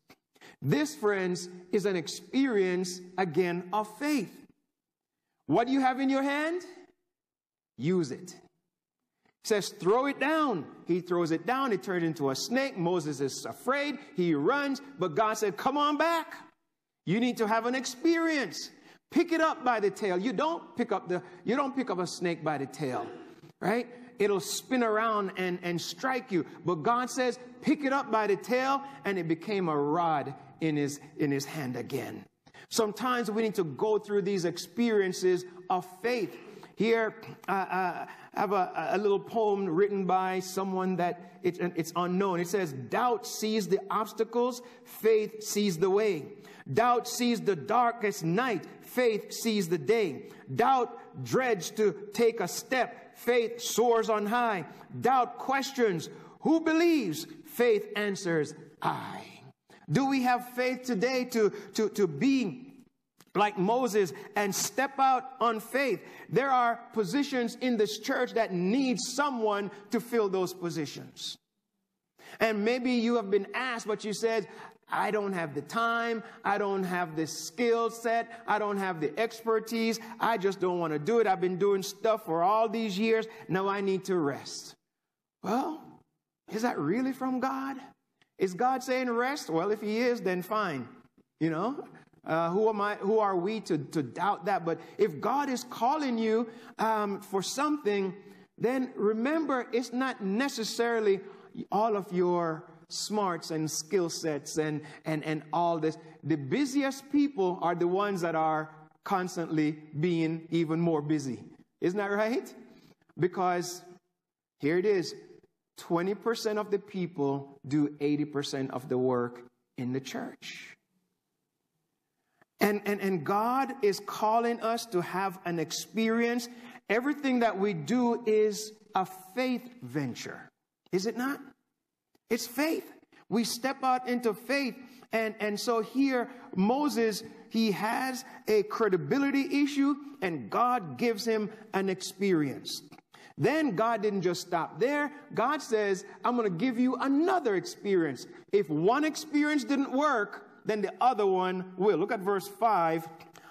This, 0.60 0.94
friends, 0.94 1.48
is 1.72 1.86
an 1.86 1.96
experience 1.96 3.00
again 3.18 3.68
of 3.72 3.88
faith. 3.98 4.32
What 5.46 5.66
do 5.66 5.72
you 5.72 5.80
have 5.80 5.98
in 6.00 6.08
your 6.08 6.22
hand? 6.22 6.62
Use 7.78 8.12
it. 8.12 8.36
He 9.42 9.48
says, 9.48 9.70
throw 9.70 10.06
it 10.06 10.20
down. 10.20 10.64
He 10.86 11.00
throws 11.00 11.32
it 11.32 11.46
down. 11.46 11.72
It 11.72 11.82
turns 11.82 12.04
into 12.04 12.30
a 12.30 12.36
snake. 12.36 12.78
Moses 12.78 13.20
is 13.20 13.44
afraid. 13.44 13.98
He 14.14 14.34
runs. 14.34 14.80
But 15.00 15.16
God 15.16 15.34
said, 15.34 15.56
come 15.56 15.76
on 15.76 15.96
back. 15.96 16.34
You 17.06 17.18
need 17.18 17.36
to 17.38 17.48
have 17.48 17.66
an 17.66 17.74
experience. 17.74 18.70
Pick 19.10 19.32
it 19.32 19.40
up 19.40 19.64
by 19.64 19.80
the 19.80 19.90
tail. 19.90 20.16
You 20.16 20.32
don't 20.32 20.76
pick 20.76 20.92
up 20.92 21.08
the, 21.08 21.22
you 21.44 21.56
don't 21.56 21.74
pick 21.74 21.90
up 21.90 21.98
a 21.98 22.06
snake 22.06 22.44
by 22.44 22.56
the 22.56 22.66
tail, 22.66 23.06
right? 23.60 23.88
It'll 24.22 24.40
spin 24.40 24.82
around 24.82 25.32
and, 25.36 25.58
and 25.62 25.80
strike 25.80 26.30
you. 26.30 26.46
But 26.64 26.76
God 26.76 27.10
says, 27.10 27.38
pick 27.60 27.84
it 27.84 27.92
up 27.92 28.10
by 28.10 28.26
the 28.26 28.36
tail, 28.36 28.82
and 29.04 29.18
it 29.18 29.28
became 29.28 29.68
a 29.68 29.76
rod 29.76 30.34
in 30.60 30.76
his, 30.76 31.00
in 31.18 31.30
his 31.30 31.44
hand 31.44 31.76
again. 31.76 32.24
Sometimes 32.68 33.30
we 33.30 33.42
need 33.42 33.54
to 33.56 33.64
go 33.64 33.98
through 33.98 34.22
these 34.22 34.44
experiences 34.44 35.44
of 35.68 35.86
faith. 36.02 36.34
Here, 36.76 37.14
uh, 37.48 37.52
uh, 37.52 38.06
I 38.34 38.40
have 38.40 38.52
a, 38.52 38.90
a, 38.92 38.98
little 38.98 39.20
poem 39.20 39.68
written 39.68 40.06
by 40.06 40.40
someone 40.40 40.96
that 40.96 41.38
it, 41.42 41.58
it's 41.76 41.92
unknown. 41.96 42.40
It 42.40 42.48
says, 42.48 42.72
Doubt 42.72 43.26
sees 43.26 43.68
the 43.68 43.78
obstacles, 43.90 44.62
faith 44.84 45.42
sees 45.42 45.76
the 45.76 45.90
way. 45.90 46.24
Doubt 46.72 47.08
sees 47.08 47.40
the 47.40 47.56
darkest 47.56 48.24
night, 48.24 48.64
faith 48.80 49.32
sees 49.32 49.68
the 49.68 49.78
day. 49.78 50.28
Doubt 50.54 51.24
dreads 51.24 51.70
to 51.72 51.94
take 52.14 52.40
a 52.40 52.48
step, 52.48 53.01
faith 53.14 53.60
soars 53.60 54.08
on 54.10 54.26
high. 54.26 54.64
Doubt 55.00 55.38
questions, 55.38 56.08
who 56.40 56.60
believes? 56.60 57.26
Faith 57.46 57.86
answers, 57.96 58.54
I. 58.80 59.22
Do 59.90 60.06
we 60.06 60.22
have 60.22 60.48
faith 60.50 60.82
today 60.82 61.24
to, 61.26 61.50
to, 61.74 61.88
to 61.90 62.06
be 62.06 62.72
like 63.34 63.58
Moses 63.58 64.12
and 64.36 64.54
step 64.54 64.98
out 64.98 65.32
on 65.40 65.60
faith? 65.60 66.00
There 66.28 66.50
are 66.50 66.80
positions 66.92 67.56
in 67.60 67.76
this 67.76 67.98
church 67.98 68.32
that 68.34 68.52
need 68.52 68.98
someone 69.00 69.70
to 69.90 70.00
fill 70.00 70.28
those 70.28 70.52
positions. 70.54 71.36
And 72.40 72.64
maybe 72.64 72.92
you 72.92 73.16
have 73.16 73.30
been 73.30 73.46
asked, 73.54 73.86
but 73.86 74.04
you 74.04 74.14
said, 74.14 74.48
I 74.92 75.10
don't 75.10 75.32
have 75.32 75.54
the 75.54 75.62
time. 75.62 76.22
I 76.44 76.58
don't 76.58 76.84
have 76.84 77.16
the 77.16 77.26
skill 77.26 77.90
set. 77.90 78.42
I 78.46 78.58
don't 78.58 78.76
have 78.76 79.00
the 79.00 79.18
expertise. 79.18 79.98
I 80.20 80.36
just 80.36 80.60
don't 80.60 80.78
want 80.78 80.92
to 80.92 80.98
do 80.98 81.18
it. 81.20 81.26
I've 81.26 81.40
been 81.40 81.58
doing 81.58 81.82
stuff 81.82 82.26
for 82.26 82.42
all 82.42 82.68
these 82.68 82.98
years. 82.98 83.26
Now 83.48 83.66
I 83.68 83.80
need 83.80 84.04
to 84.04 84.16
rest. 84.16 84.74
Well, 85.42 85.82
is 86.52 86.62
that 86.62 86.78
really 86.78 87.12
from 87.12 87.40
God? 87.40 87.78
Is 88.38 88.54
God 88.54 88.82
saying 88.82 89.10
rest? 89.10 89.50
Well, 89.50 89.70
if 89.70 89.80
He 89.80 89.98
is, 89.98 90.20
then 90.20 90.42
fine. 90.42 90.86
You 91.40 91.50
know, 91.50 91.84
uh, 92.26 92.50
who 92.50 92.68
am 92.68 92.80
I? 92.80 92.96
Who 92.96 93.18
are 93.18 93.36
we 93.36 93.60
to, 93.60 93.78
to 93.78 94.02
doubt 94.02 94.44
that? 94.44 94.64
But 94.64 94.78
if 94.98 95.20
God 95.20 95.48
is 95.48 95.64
calling 95.64 96.18
you 96.18 96.48
um, 96.78 97.20
for 97.20 97.42
something, 97.42 98.14
then 98.58 98.92
remember 98.94 99.66
it's 99.72 99.92
not 99.92 100.22
necessarily 100.22 101.20
all 101.70 101.96
of 101.96 102.12
your 102.12 102.64
smarts 102.92 103.50
and 103.50 103.70
skill 103.70 104.10
sets 104.10 104.58
and, 104.58 104.82
and, 105.04 105.24
and 105.24 105.42
all 105.52 105.78
this. 105.78 105.96
The 106.24 106.36
busiest 106.36 107.10
people 107.10 107.58
are 107.62 107.74
the 107.74 107.88
ones 107.88 108.20
that 108.20 108.34
are 108.34 108.70
constantly 109.04 109.78
being 110.00 110.46
even 110.50 110.80
more 110.80 111.02
busy. 111.02 111.42
Isn't 111.80 111.98
that 111.98 112.10
right? 112.10 112.52
Because 113.18 113.82
here 114.60 114.78
it 114.78 114.86
is 114.86 115.14
20% 115.80 116.58
of 116.58 116.70
the 116.70 116.78
people 116.78 117.58
do 117.66 117.88
80% 118.00 118.70
of 118.70 118.88
the 118.88 118.98
work 118.98 119.42
in 119.78 119.92
the 119.92 120.00
church. 120.00 120.76
And, 122.60 122.80
and, 122.86 123.00
and 123.00 123.24
God 123.24 123.72
is 123.82 124.00
calling 124.06 124.60
us 124.60 124.86
to 124.86 125.00
have 125.00 125.40
an 125.44 125.58
experience. 125.58 126.48
Everything 126.88 127.40
that 127.40 127.58
we 127.58 127.72
do 127.72 128.22
is 128.24 128.72
a 128.94 129.04
faith 129.34 129.68
venture, 129.82 130.48
is 130.92 131.06
it 131.06 131.16
not? 131.16 131.40
It's 132.30 132.46
faith. 132.46 132.92
We 133.28 133.44
step 133.44 133.82
out 133.82 134.08
into 134.08 134.34
faith. 134.34 134.76
And, 135.12 135.34
and 135.40 135.58
so 135.58 135.80
here, 135.80 136.30
Moses, 136.54 137.22
he 137.50 137.70
has 137.72 138.24
a 138.48 138.62
credibility 138.64 139.62
issue, 139.62 139.94
and 140.22 140.48
God 140.48 140.96
gives 140.96 141.24
him 141.26 141.50
an 141.74 141.88
experience. 141.88 142.82
Then 143.38 143.74
God 143.74 144.02
didn't 144.02 144.22
just 144.22 144.40
stop 144.40 144.78
there. 144.78 145.12
God 145.34 145.62
says, 145.62 146.04
I'm 146.24 146.36
going 146.36 146.50
to 146.50 146.56
give 146.56 146.78
you 146.78 146.96
another 146.96 147.56
experience. 147.56 148.26
If 148.52 148.68
one 148.70 149.04
experience 149.04 149.64
didn't 149.64 149.92
work, 149.92 150.48
then 150.64 150.82
the 150.82 150.92
other 151.00 151.26
one 151.26 151.72
will. 151.76 151.98
Look 151.98 152.12
at 152.12 152.20
verse 152.20 152.46
5 152.46 153.08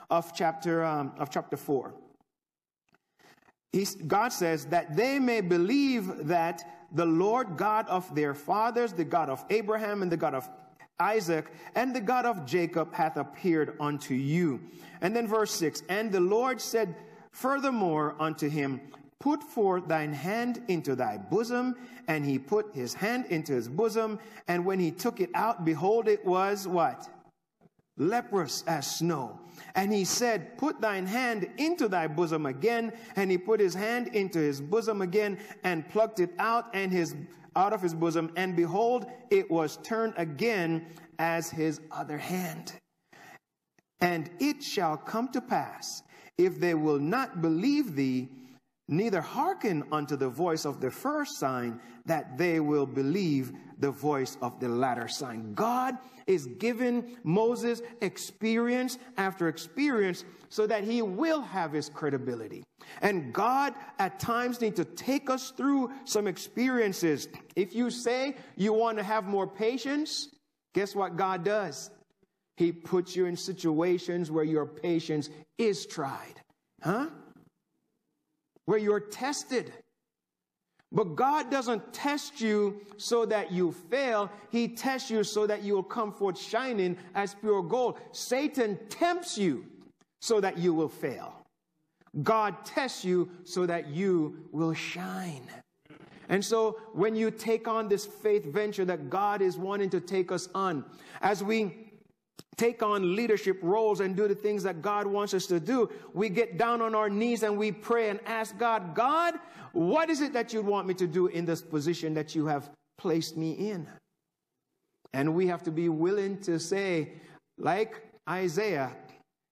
of 0.09 0.33
chapter, 0.33 0.83
um, 0.83 1.13
of 1.17 1.29
chapter 1.29 1.57
4. 1.57 1.93
He's, 3.73 3.95
God 3.95 4.33
says 4.33 4.65
that 4.65 4.95
they 4.95 5.17
may 5.19 5.41
believe 5.41 6.27
that 6.27 6.80
the 6.91 7.05
Lord 7.05 7.57
God 7.57 7.87
of 7.87 8.13
their 8.13 8.33
fathers, 8.33 8.93
the 8.93 9.05
God 9.05 9.29
of 9.29 9.43
Abraham 9.49 10.01
and 10.01 10.11
the 10.11 10.17
God 10.17 10.33
of 10.33 10.49
Isaac 10.99 11.51
and 11.73 11.95
the 11.95 12.01
God 12.01 12.25
of 12.25 12.45
Jacob 12.45 12.93
hath 12.93 13.17
appeared 13.17 13.75
unto 13.79 14.13
you. 14.13 14.61
And 15.01 15.15
then 15.15 15.27
verse 15.27 15.51
6 15.51 15.83
And 15.89 16.11
the 16.11 16.19
Lord 16.19 16.61
said 16.61 16.95
furthermore 17.31 18.15
unto 18.19 18.47
him, 18.47 18.79
Put 19.19 19.43
forth 19.43 19.87
thine 19.87 20.13
hand 20.13 20.63
into 20.67 20.95
thy 20.95 21.17
bosom. 21.17 21.75
And 22.07 22.25
he 22.25 22.39
put 22.39 22.73
his 22.73 22.93
hand 22.93 23.25
into 23.29 23.53
his 23.53 23.69
bosom. 23.69 24.19
And 24.47 24.65
when 24.65 24.79
he 24.79 24.91
took 24.91 25.19
it 25.19 25.29
out, 25.35 25.63
behold, 25.63 26.07
it 26.07 26.25
was 26.25 26.67
what? 26.67 27.07
Leprous 28.01 28.63
as 28.65 28.97
snow. 28.97 29.39
And 29.75 29.93
he 29.93 30.05
said, 30.05 30.57
Put 30.57 30.81
thine 30.81 31.05
hand 31.05 31.47
into 31.57 31.87
thy 31.87 32.07
bosom 32.07 32.47
again. 32.47 32.93
And 33.15 33.29
he 33.29 33.37
put 33.37 33.59
his 33.59 33.75
hand 33.75 34.07
into 34.07 34.39
his 34.39 34.59
bosom 34.59 35.01
again 35.01 35.37
and 35.63 35.87
plucked 35.89 36.19
it 36.19 36.31
out 36.39 36.65
and 36.73 36.91
his 36.91 37.15
out 37.55 37.73
of 37.73 37.81
his 37.81 37.93
bosom. 37.93 38.31
And 38.35 38.55
behold, 38.55 39.05
it 39.29 39.51
was 39.51 39.77
turned 39.83 40.15
again 40.17 40.87
as 41.19 41.51
his 41.51 41.79
other 41.91 42.17
hand. 42.17 42.73
And 43.99 44.31
it 44.39 44.63
shall 44.63 44.97
come 44.97 45.27
to 45.29 45.41
pass, 45.41 46.01
if 46.37 46.59
they 46.59 46.73
will 46.73 46.99
not 46.99 47.41
believe 47.41 47.95
thee, 47.95 48.29
neither 48.87 49.21
hearken 49.21 49.83
unto 49.91 50.15
the 50.15 50.29
voice 50.29 50.65
of 50.65 50.81
the 50.81 50.89
first 50.89 51.39
sign, 51.39 51.79
that 52.05 52.35
they 52.37 52.59
will 52.59 52.87
believe 52.87 53.51
the 53.77 53.91
voice 53.91 54.37
of 54.41 54.59
the 54.59 54.67
latter 54.67 55.07
sign. 55.07 55.53
God 55.53 55.97
is 56.31 56.47
giving 56.57 57.17
Moses 57.23 57.81
experience 58.01 58.97
after 59.17 59.47
experience 59.47 60.25
so 60.49 60.65
that 60.65 60.83
he 60.83 61.01
will 61.01 61.41
have 61.41 61.73
his 61.73 61.89
credibility. 61.89 62.63
And 63.01 63.33
God 63.33 63.73
at 63.99 64.19
times 64.19 64.59
needs 64.61 64.77
to 64.77 64.85
take 64.85 65.29
us 65.29 65.51
through 65.51 65.91
some 66.05 66.27
experiences. 66.27 67.27
If 67.55 67.75
you 67.75 67.89
say 67.89 68.35
you 68.55 68.73
want 68.73 68.97
to 68.97 69.03
have 69.03 69.25
more 69.25 69.47
patience, 69.47 70.29
guess 70.73 70.95
what 70.95 71.17
God 71.17 71.43
does? 71.43 71.91
He 72.57 72.71
puts 72.71 73.15
you 73.15 73.25
in 73.25 73.35
situations 73.35 74.31
where 74.31 74.43
your 74.43 74.65
patience 74.65 75.29
is 75.57 75.85
tried. 75.85 76.41
Huh? 76.81 77.07
where 78.65 78.79
you're 78.79 78.99
tested. 78.99 79.73
But 80.91 81.15
God 81.15 81.49
doesn't 81.49 81.93
test 81.93 82.41
you 82.41 82.81
so 82.97 83.25
that 83.25 83.51
you 83.51 83.71
fail. 83.71 84.29
He 84.49 84.67
tests 84.67 85.09
you 85.09 85.23
so 85.23 85.47
that 85.47 85.63
you 85.63 85.73
will 85.75 85.83
come 85.83 86.11
forth 86.11 86.39
shining 86.39 86.97
as 87.15 87.33
pure 87.33 87.63
gold. 87.63 87.97
Satan 88.11 88.77
tempts 88.89 89.37
you 89.37 89.65
so 90.19 90.41
that 90.41 90.57
you 90.57 90.73
will 90.73 90.89
fail. 90.89 91.33
God 92.23 92.65
tests 92.65 93.05
you 93.05 93.29
so 93.45 93.65
that 93.65 93.87
you 93.87 94.47
will 94.51 94.73
shine. 94.73 95.47
And 96.27 96.43
so 96.43 96.79
when 96.93 97.15
you 97.15 97.31
take 97.31 97.67
on 97.67 97.87
this 97.87 98.05
faith 98.05 98.45
venture 98.45 98.85
that 98.85 99.09
God 99.09 99.41
is 99.41 99.57
wanting 99.57 99.89
to 99.91 100.01
take 100.01 100.31
us 100.31 100.49
on, 100.53 100.83
as 101.21 101.43
we 101.43 101.91
take 102.57 102.83
on 102.83 103.15
leadership 103.15 103.57
roles 103.61 104.01
and 104.01 104.15
do 104.15 104.27
the 104.27 104.35
things 104.35 104.63
that 104.63 104.81
God 104.81 105.07
wants 105.07 105.33
us 105.33 105.45
to 105.47 105.59
do, 105.59 105.89
we 106.13 106.29
get 106.29 106.57
down 106.57 106.81
on 106.81 106.95
our 106.95 107.09
knees 107.09 107.43
and 107.43 107.57
we 107.57 107.71
pray 107.71 108.09
and 108.09 108.19
ask 108.25 108.57
God, 108.57 108.93
God, 108.93 109.35
what 109.73 110.09
is 110.09 110.21
it 110.21 110.33
that 110.33 110.53
you 110.53 110.61
want 110.61 110.87
me 110.87 110.93
to 110.95 111.07
do 111.07 111.27
in 111.27 111.45
this 111.45 111.61
position 111.61 112.13
that 112.15 112.35
you 112.35 112.45
have 112.47 112.69
placed 112.97 113.37
me 113.37 113.51
in? 113.51 113.87
And 115.13 115.35
we 115.35 115.47
have 115.47 115.63
to 115.63 115.71
be 115.71 115.89
willing 115.89 116.39
to 116.41 116.59
say, 116.59 117.13
like 117.57 118.03
Isaiah 118.29 118.91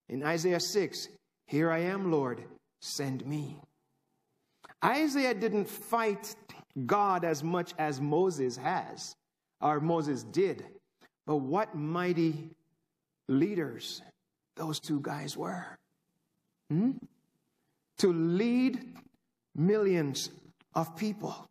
in 0.08 0.23
Isaiah 0.23 0.60
6, 0.60 1.08
Here 1.47 1.71
I 1.71 1.79
am, 1.79 2.12
Lord, 2.12 2.43
send 2.82 3.25
me. 3.25 3.58
Isaiah 4.84 5.34
didn't 5.34 5.65
fight 5.65 6.36
God 6.86 7.25
as 7.25 7.43
much 7.43 7.73
as 7.77 7.99
Moses 7.99 8.55
has, 8.58 9.15
or 9.62 9.79
Moses 9.79 10.23
did. 10.23 10.65
But 11.25 11.38
what 11.38 11.75
mighty 11.75 12.49
leaders 13.27 14.01
those 14.55 14.79
two 14.79 14.99
guys 15.01 15.38
were. 15.38 15.65
Hmm? 16.69 16.91
To 17.99 18.13
lead 18.13 18.95
millions 19.55 20.29
of 20.75 20.95
people. 20.95 21.47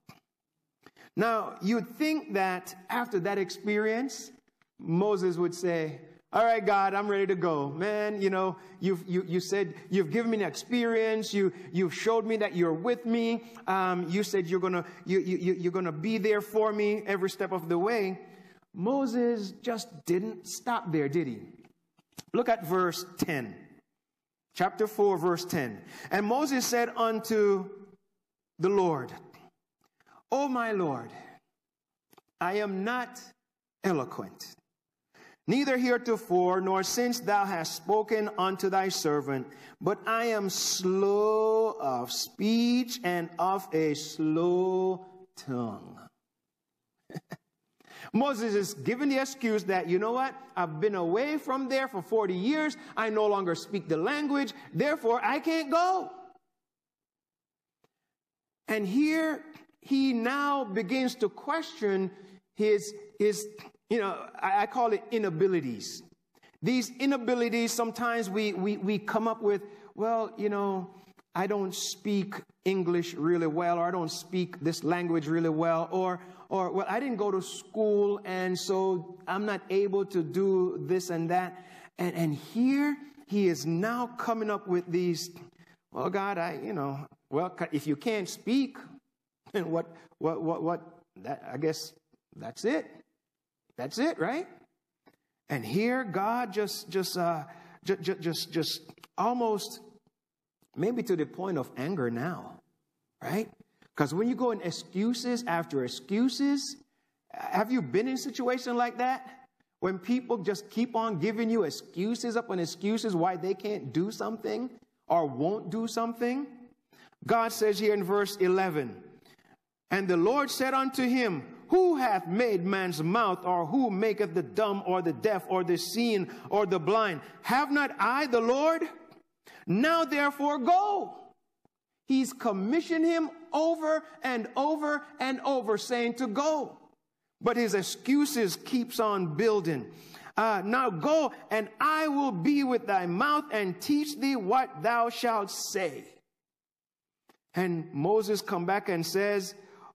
Now, 1.17 1.57
you'd 1.61 1.89
think 1.97 2.35
that 2.35 2.75
after 2.91 3.19
that 3.21 3.39
experience, 3.39 4.31
Moses 4.79 5.37
would 5.37 5.55
say, 5.55 6.01
all 6.31 6.45
right, 6.45 6.65
God, 6.65 6.93
I'm 6.93 7.09
ready 7.09 7.27
to 7.27 7.35
go. 7.35 7.71
Man, 7.71 8.21
you 8.21 8.29
know, 8.29 8.57
you've, 8.81 9.03
you, 9.09 9.25
you 9.27 9.41
said 9.41 9.75
you've 9.89 10.11
given 10.11 10.31
me 10.31 10.37
an 10.37 10.45
experience. 10.45 11.33
You, 11.33 11.53
you've 11.73 11.95
showed 11.95 12.27
me 12.27 12.37
that 12.37 12.55
you're 12.55 12.75
with 12.75 13.07
me. 13.07 13.45
Um, 13.67 14.07
you 14.11 14.23
said 14.23 14.47
you're 14.47 14.61
going 14.61 14.75
to 14.75 14.85
you, 15.07 15.21
you, 15.21 15.55
you're 15.55 15.73
gonna 15.73 15.91
be 15.91 16.19
there 16.19 16.43
for 16.43 16.71
me 16.71 17.03
every 17.07 17.31
step 17.31 17.51
of 17.51 17.71
the 17.71 17.79
way. 17.79 18.21
Moses 18.75 19.53
just 19.63 19.89
didn't 20.05 20.47
stop 20.47 20.93
there, 20.93 21.09
did 21.09 21.27
he? 21.27 21.39
Look 22.35 22.51
at 22.51 22.67
verse 22.67 23.07
10. 23.21 23.57
Chapter 24.55 24.87
4, 24.87 25.17
verse 25.17 25.45
10. 25.47 25.81
And 26.11 26.27
Moses 26.27 26.67
said 26.67 26.91
unto 26.95 27.71
the 28.59 28.69
Lord, 28.69 29.13
O 30.31 30.49
my 30.49 30.73
Lord, 30.73 31.11
I 32.41 32.55
am 32.55 32.85
not 32.85 33.21
eloquent, 33.85 34.55
neither 35.47 35.79
heretofore, 35.79 36.61
nor 36.61 36.83
since 36.83 37.21
thou 37.21 37.45
hast 37.45 37.77
spoken 37.77 38.31
unto 38.39 38.69
thy 38.69 38.89
servant, 38.89 39.47
but 39.81 39.99
I 40.07 40.27
am 40.27 40.51
slow 40.51 41.77
of 41.81 42.13
speech 42.13 43.01
and 43.05 43.31
of 43.39 43.67
a 43.73 43.95
slow 43.95 45.07
tongue. 45.37 45.99
Moses 48.13 48.55
is 48.55 48.75
giving 48.75 49.09
the 49.09 49.21
excuse 49.21 49.65
that, 49.65 49.89
you 49.89 49.99
know 49.99 50.13
what? 50.13 50.35
I've 50.57 50.81
been 50.81 50.95
away 50.95 51.39
from 51.39 51.69
there 51.69 51.89
for 51.89 52.03
40 52.03 52.35
years. 52.35 52.77
I 52.97 53.11
no 53.11 53.27
longer 53.27 53.55
speak 53.55 53.89
the 53.89 53.97
language. 53.97 54.53
Therefore, 54.73 55.21
I 55.23 55.39
can't 55.41 55.71
go. 55.71 56.11
And 58.69 58.87
here 58.87 59.43
he 59.81 60.13
now 60.13 60.65
begins 60.65 61.15
to 61.17 61.29
question 61.29 62.11
his, 62.57 62.95
his 63.19 63.47
you 63.89 63.99
know, 63.99 64.27
I, 64.41 64.63
I 64.63 64.67
call 64.67 64.93
it 64.93 65.03
inabilities. 65.11 66.03
These 66.63 66.91
inabilities, 66.99 67.73
sometimes 67.73 68.29
we, 68.29 68.53
we, 68.53 68.77
we 68.77 68.99
come 68.99 69.29
up 69.29 69.43
with, 69.43 69.63
well, 69.95 70.33
you 70.37 70.49
know, 70.49 70.91
I 71.35 71.47
don't 71.47 71.75
speak 71.75 72.35
English 72.65 73.15
really 73.15 73.47
well, 73.47 73.79
or 73.79 73.87
I 73.87 73.91
don't 73.91 74.11
speak 74.11 74.61
this 74.61 74.83
language 74.83 75.29
really 75.29 75.49
well, 75.49 75.89
or, 75.93 76.21
or, 76.49 76.73
well, 76.73 76.87
I 76.89 76.99
didn't 76.99 77.17
go 77.17 77.31
to 77.31 77.41
school, 77.41 78.21
and 78.25 78.59
so 78.59 79.17
I'm 79.29 79.47
not 79.47 79.61
able 79.71 80.05
to 80.07 80.23
do 80.23 80.85
this 80.87 81.11
and 81.11 81.31
that. 81.31 81.65
And, 81.99 82.15
and 82.15 82.35
here 82.35 82.97
he 83.29 83.49
is 83.49 83.65
now 83.67 84.09
coming 84.19 84.51
up 84.51 84.67
with 84.67 84.85
these, 84.89 85.31
well, 85.93 86.11
God, 86.11 86.39
I, 86.39 86.59
you 86.63 86.73
know, 86.73 87.07
well, 87.31 87.55
if 87.73 87.87
you 87.87 87.97
can't 87.97 88.29
speak, 88.29 88.79
then 89.53 89.71
what, 89.71 89.87
what, 90.19 90.43
what, 90.43 90.63
what, 90.63 90.81
that, 91.23 91.43
I 91.53 91.57
guess 91.57 91.93
that's 92.37 92.65
it. 92.65 92.87
That's 93.77 93.99
it, 93.99 94.19
right? 94.19 94.47
And 95.49 95.65
here 95.65 96.05
God 96.05 96.53
just, 96.53 96.91
just, 96.91 97.17
uh, 97.17 97.45
just, 97.85 98.21
just, 98.21 98.53
just 98.53 98.83
almost 99.17 99.81
maybe 100.77 101.03
to 101.03 101.17
the 101.17 101.27
point 101.27 101.59
of 101.59 101.71
anger 101.77 102.11
now, 102.11 102.61
right? 103.23 103.49
Because 103.97 104.15
when 104.15 104.29
you 104.29 104.35
go 104.35 104.51
in 104.51 104.61
excuses 104.63 105.45
after 105.47 105.85
excuses, 105.85 106.77
have 107.33 107.73
you 107.73 107.83
been 107.83 108.09
in 108.09 108.15
a 108.15 108.19
situation 108.19 108.77
like 108.77 108.99
that? 108.99 109.47
When 109.81 109.99
people 109.99 110.39
just 110.39 110.71
keep 110.71 110.97
on 110.97 111.19
giving 111.19 111.51
you 111.51 111.63
excuses 111.63 112.37
upon 112.37 112.59
excuses 112.59 113.15
why 113.15 113.37
they 113.37 113.55
can't 113.55 113.93
do 113.93 114.11
something 114.11 114.71
or 115.09 115.27
won't 115.27 115.71
do 115.71 115.87
something? 115.87 116.47
God 117.27 117.53
says 117.53 117.79
here 117.79 117.95
in 117.95 118.05
verse 118.05 118.37
11, 118.37 118.95
And 119.91 120.09
the 120.09 120.17
Lord 120.17 120.51
said 120.51 120.75
unto 120.75 121.07
him, 121.07 121.43
Who 121.69 121.97
hath 121.97 122.27
made 122.27 122.65
man's 122.65 123.03
mouth, 123.03 123.45
or 123.45 123.67
who 123.67 123.91
maketh 123.91 124.35
the 124.35 124.43
dumb, 124.43 124.83
or 124.87 125.03
the 125.03 125.13
deaf, 125.13 125.45
or 125.49 125.65
the 125.65 125.77
seeing, 125.77 126.31
or 126.51 126.67
the 126.67 126.79
blind? 126.79 127.21
Have 127.43 127.71
not 127.71 127.95
I 127.99 128.27
the 128.27 128.41
Lord? 128.41 128.83
Now 129.67 130.05
therefore 130.05 130.59
go. 130.59 131.15
He's 132.07 132.33
commissioned 132.33 133.05
him 133.05 133.31
over 133.53 134.03
and 134.23 134.49
over 134.57 135.03
and 135.21 135.41
over 135.45 135.77
saying 135.77 136.15
to 136.15 136.27
go. 136.27 136.79
But 137.41 137.57
his 137.57 137.75
excuses 137.75 138.57
keeps 138.57 138.99
on 138.99 139.37
building. 139.37 139.87
Uh, 140.37 140.63
now 140.65 140.89
go 140.89 141.33
and 141.51 141.69
I 141.81 142.09
will 142.09 142.33
be 142.33 142.65
with 142.65 142.87
thy 142.87 143.07
mouth 143.07 143.45
and 143.53 143.79
teach 143.81 144.19
thee 144.19 144.37
what 144.37 144.83
thou 144.83 145.11
shalt 145.11 145.51
say. 145.51 146.05
And 147.55 147.93
Moses 147.93 148.41
come 148.43 148.67
back 148.67 148.89
and 148.89 149.05
says, 149.05 149.55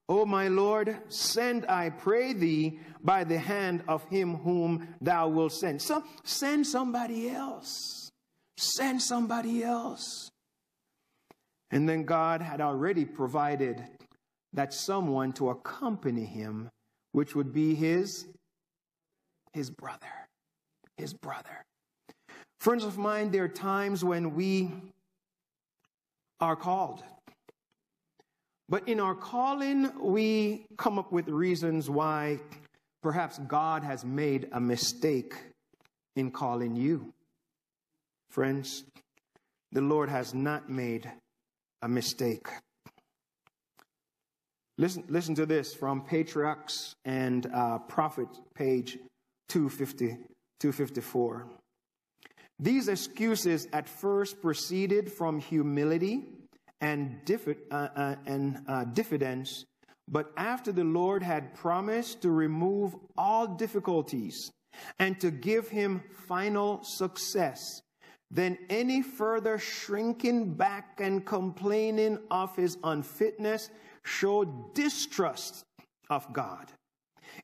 O 0.09 0.25
my 0.25 0.47
Lord, 0.47 0.97
send, 1.07 1.65
I 1.67 1.89
pray 1.89 2.33
thee, 2.33 2.79
by 3.01 3.23
the 3.23 3.39
hand 3.39 3.83
of 3.87 4.03
him 4.09 4.35
whom 4.37 4.87
thou 5.01 5.27
wilt 5.29 5.53
send. 5.53 5.81
So 5.81 6.03
send 6.23 6.67
somebody 6.67 7.29
else. 7.29 8.11
Send 8.57 9.01
somebody 9.01 9.63
else. 9.63 10.29
And 11.71 11.87
then 11.87 12.03
God 12.03 12.41
had 12.41 12.61
already 12.61 13.05
provided 13.05 13.83
that 14.53 14.73
someone 14.73 15.33
to 15.33 15.49
accompany 15.49 16.25
him, 16.25 16.69
which 17.13 17.35
would 17.35 17.53
be 17.53 17.73
his, 17.73 18.27
his 19.53 19.69
brother. 19.69 20.07
His 20.97 21.13
brother. 21.13 21.65
Friends 22.59 22.83
of 22.83 22.97
mine, 22.97 23.31
there 23.31 23.45
are 23.45 23.49
times 23.49 24.03
when 24.03 24.35
we 24.35 24.71
are 26.39 26.55
called. 26.55 27.03
But 28.69 28.87
in 28.87 28.99
our 28.99 29.15
calling, 29.15 29.91
we 29.99 30.65
come 30.77 30.97
up 30.97 31.11
with 31.11 31.27
reasons 31.27 31.89
why 31.89 32.39
perhaps 33.01 33.37
God 33.39 33.83
has 33.83 34.05
made 34.05 34.47
a 34.51 34.59
mistake 34.59 35.35
in 36.15 36.31
calling 36.31 36.75
you. 36.75 37.13
Friends, 38.29 38.83
the 39.71 39.81
Lord 39.81 40.09
has 40.09 40.33
not 40.33 40.69
made 40.69 41.11
a 41.81 41.87
mistake. 41.89 42.47
Listen, 44.77 45.03
listen 45.07 45.35
to 45.35 45.45
this 45.45 45.73
from 45.73 46.01
Patriarchs 46.01 46.95
and 47.05 47.45
uh, 47.53 47.79
Prophets, 47.79 48.39
page 48.55 48.97
250, 49.49 50.07
254. 50.59 51.45
These 52.59 52.87
excuses 52.87 53.67
at 53.73 53.87
first 53.87 54.41
proceeded 54.41 55.11
from 55.11 55.39
humility 55.39 56.23
and, 56.83 57.15
uh, 57.71 57.73
uh, 57.73 58.15
and 58.25 58.59
uh, 58.67 58.83
diffidence, 58.83 59.65
but 60.07 60.31
after 60.35 60.71
the 60.73 60.83
Lord 60.83 61.23
had 61.23 61.55
promised 61.55 62.21
to 62.21 62.29
remove 62.29 62.93
all 63.17 63.47
difficulties 63.47 64.51
and 64.99 65.19
to 65.21 65.31
give 65.31 65.69
him 65.69 66.03
final 66.27 66.83
success, 66.83 67.81
then 68.29 68.57
any 68.69 69.01
further 69.01 69.57
shrinking 69.57 70.55
back 70.55 70.99
and 70.99 71.25
complaining 71.25 72.19
of 72.29 72.53
his 72.55 72.77
unfitness 72.83 73.69
showed 74.03 74.73
distrust 74.73 75.63
of 76.09 76.31
God. 76.33 76.69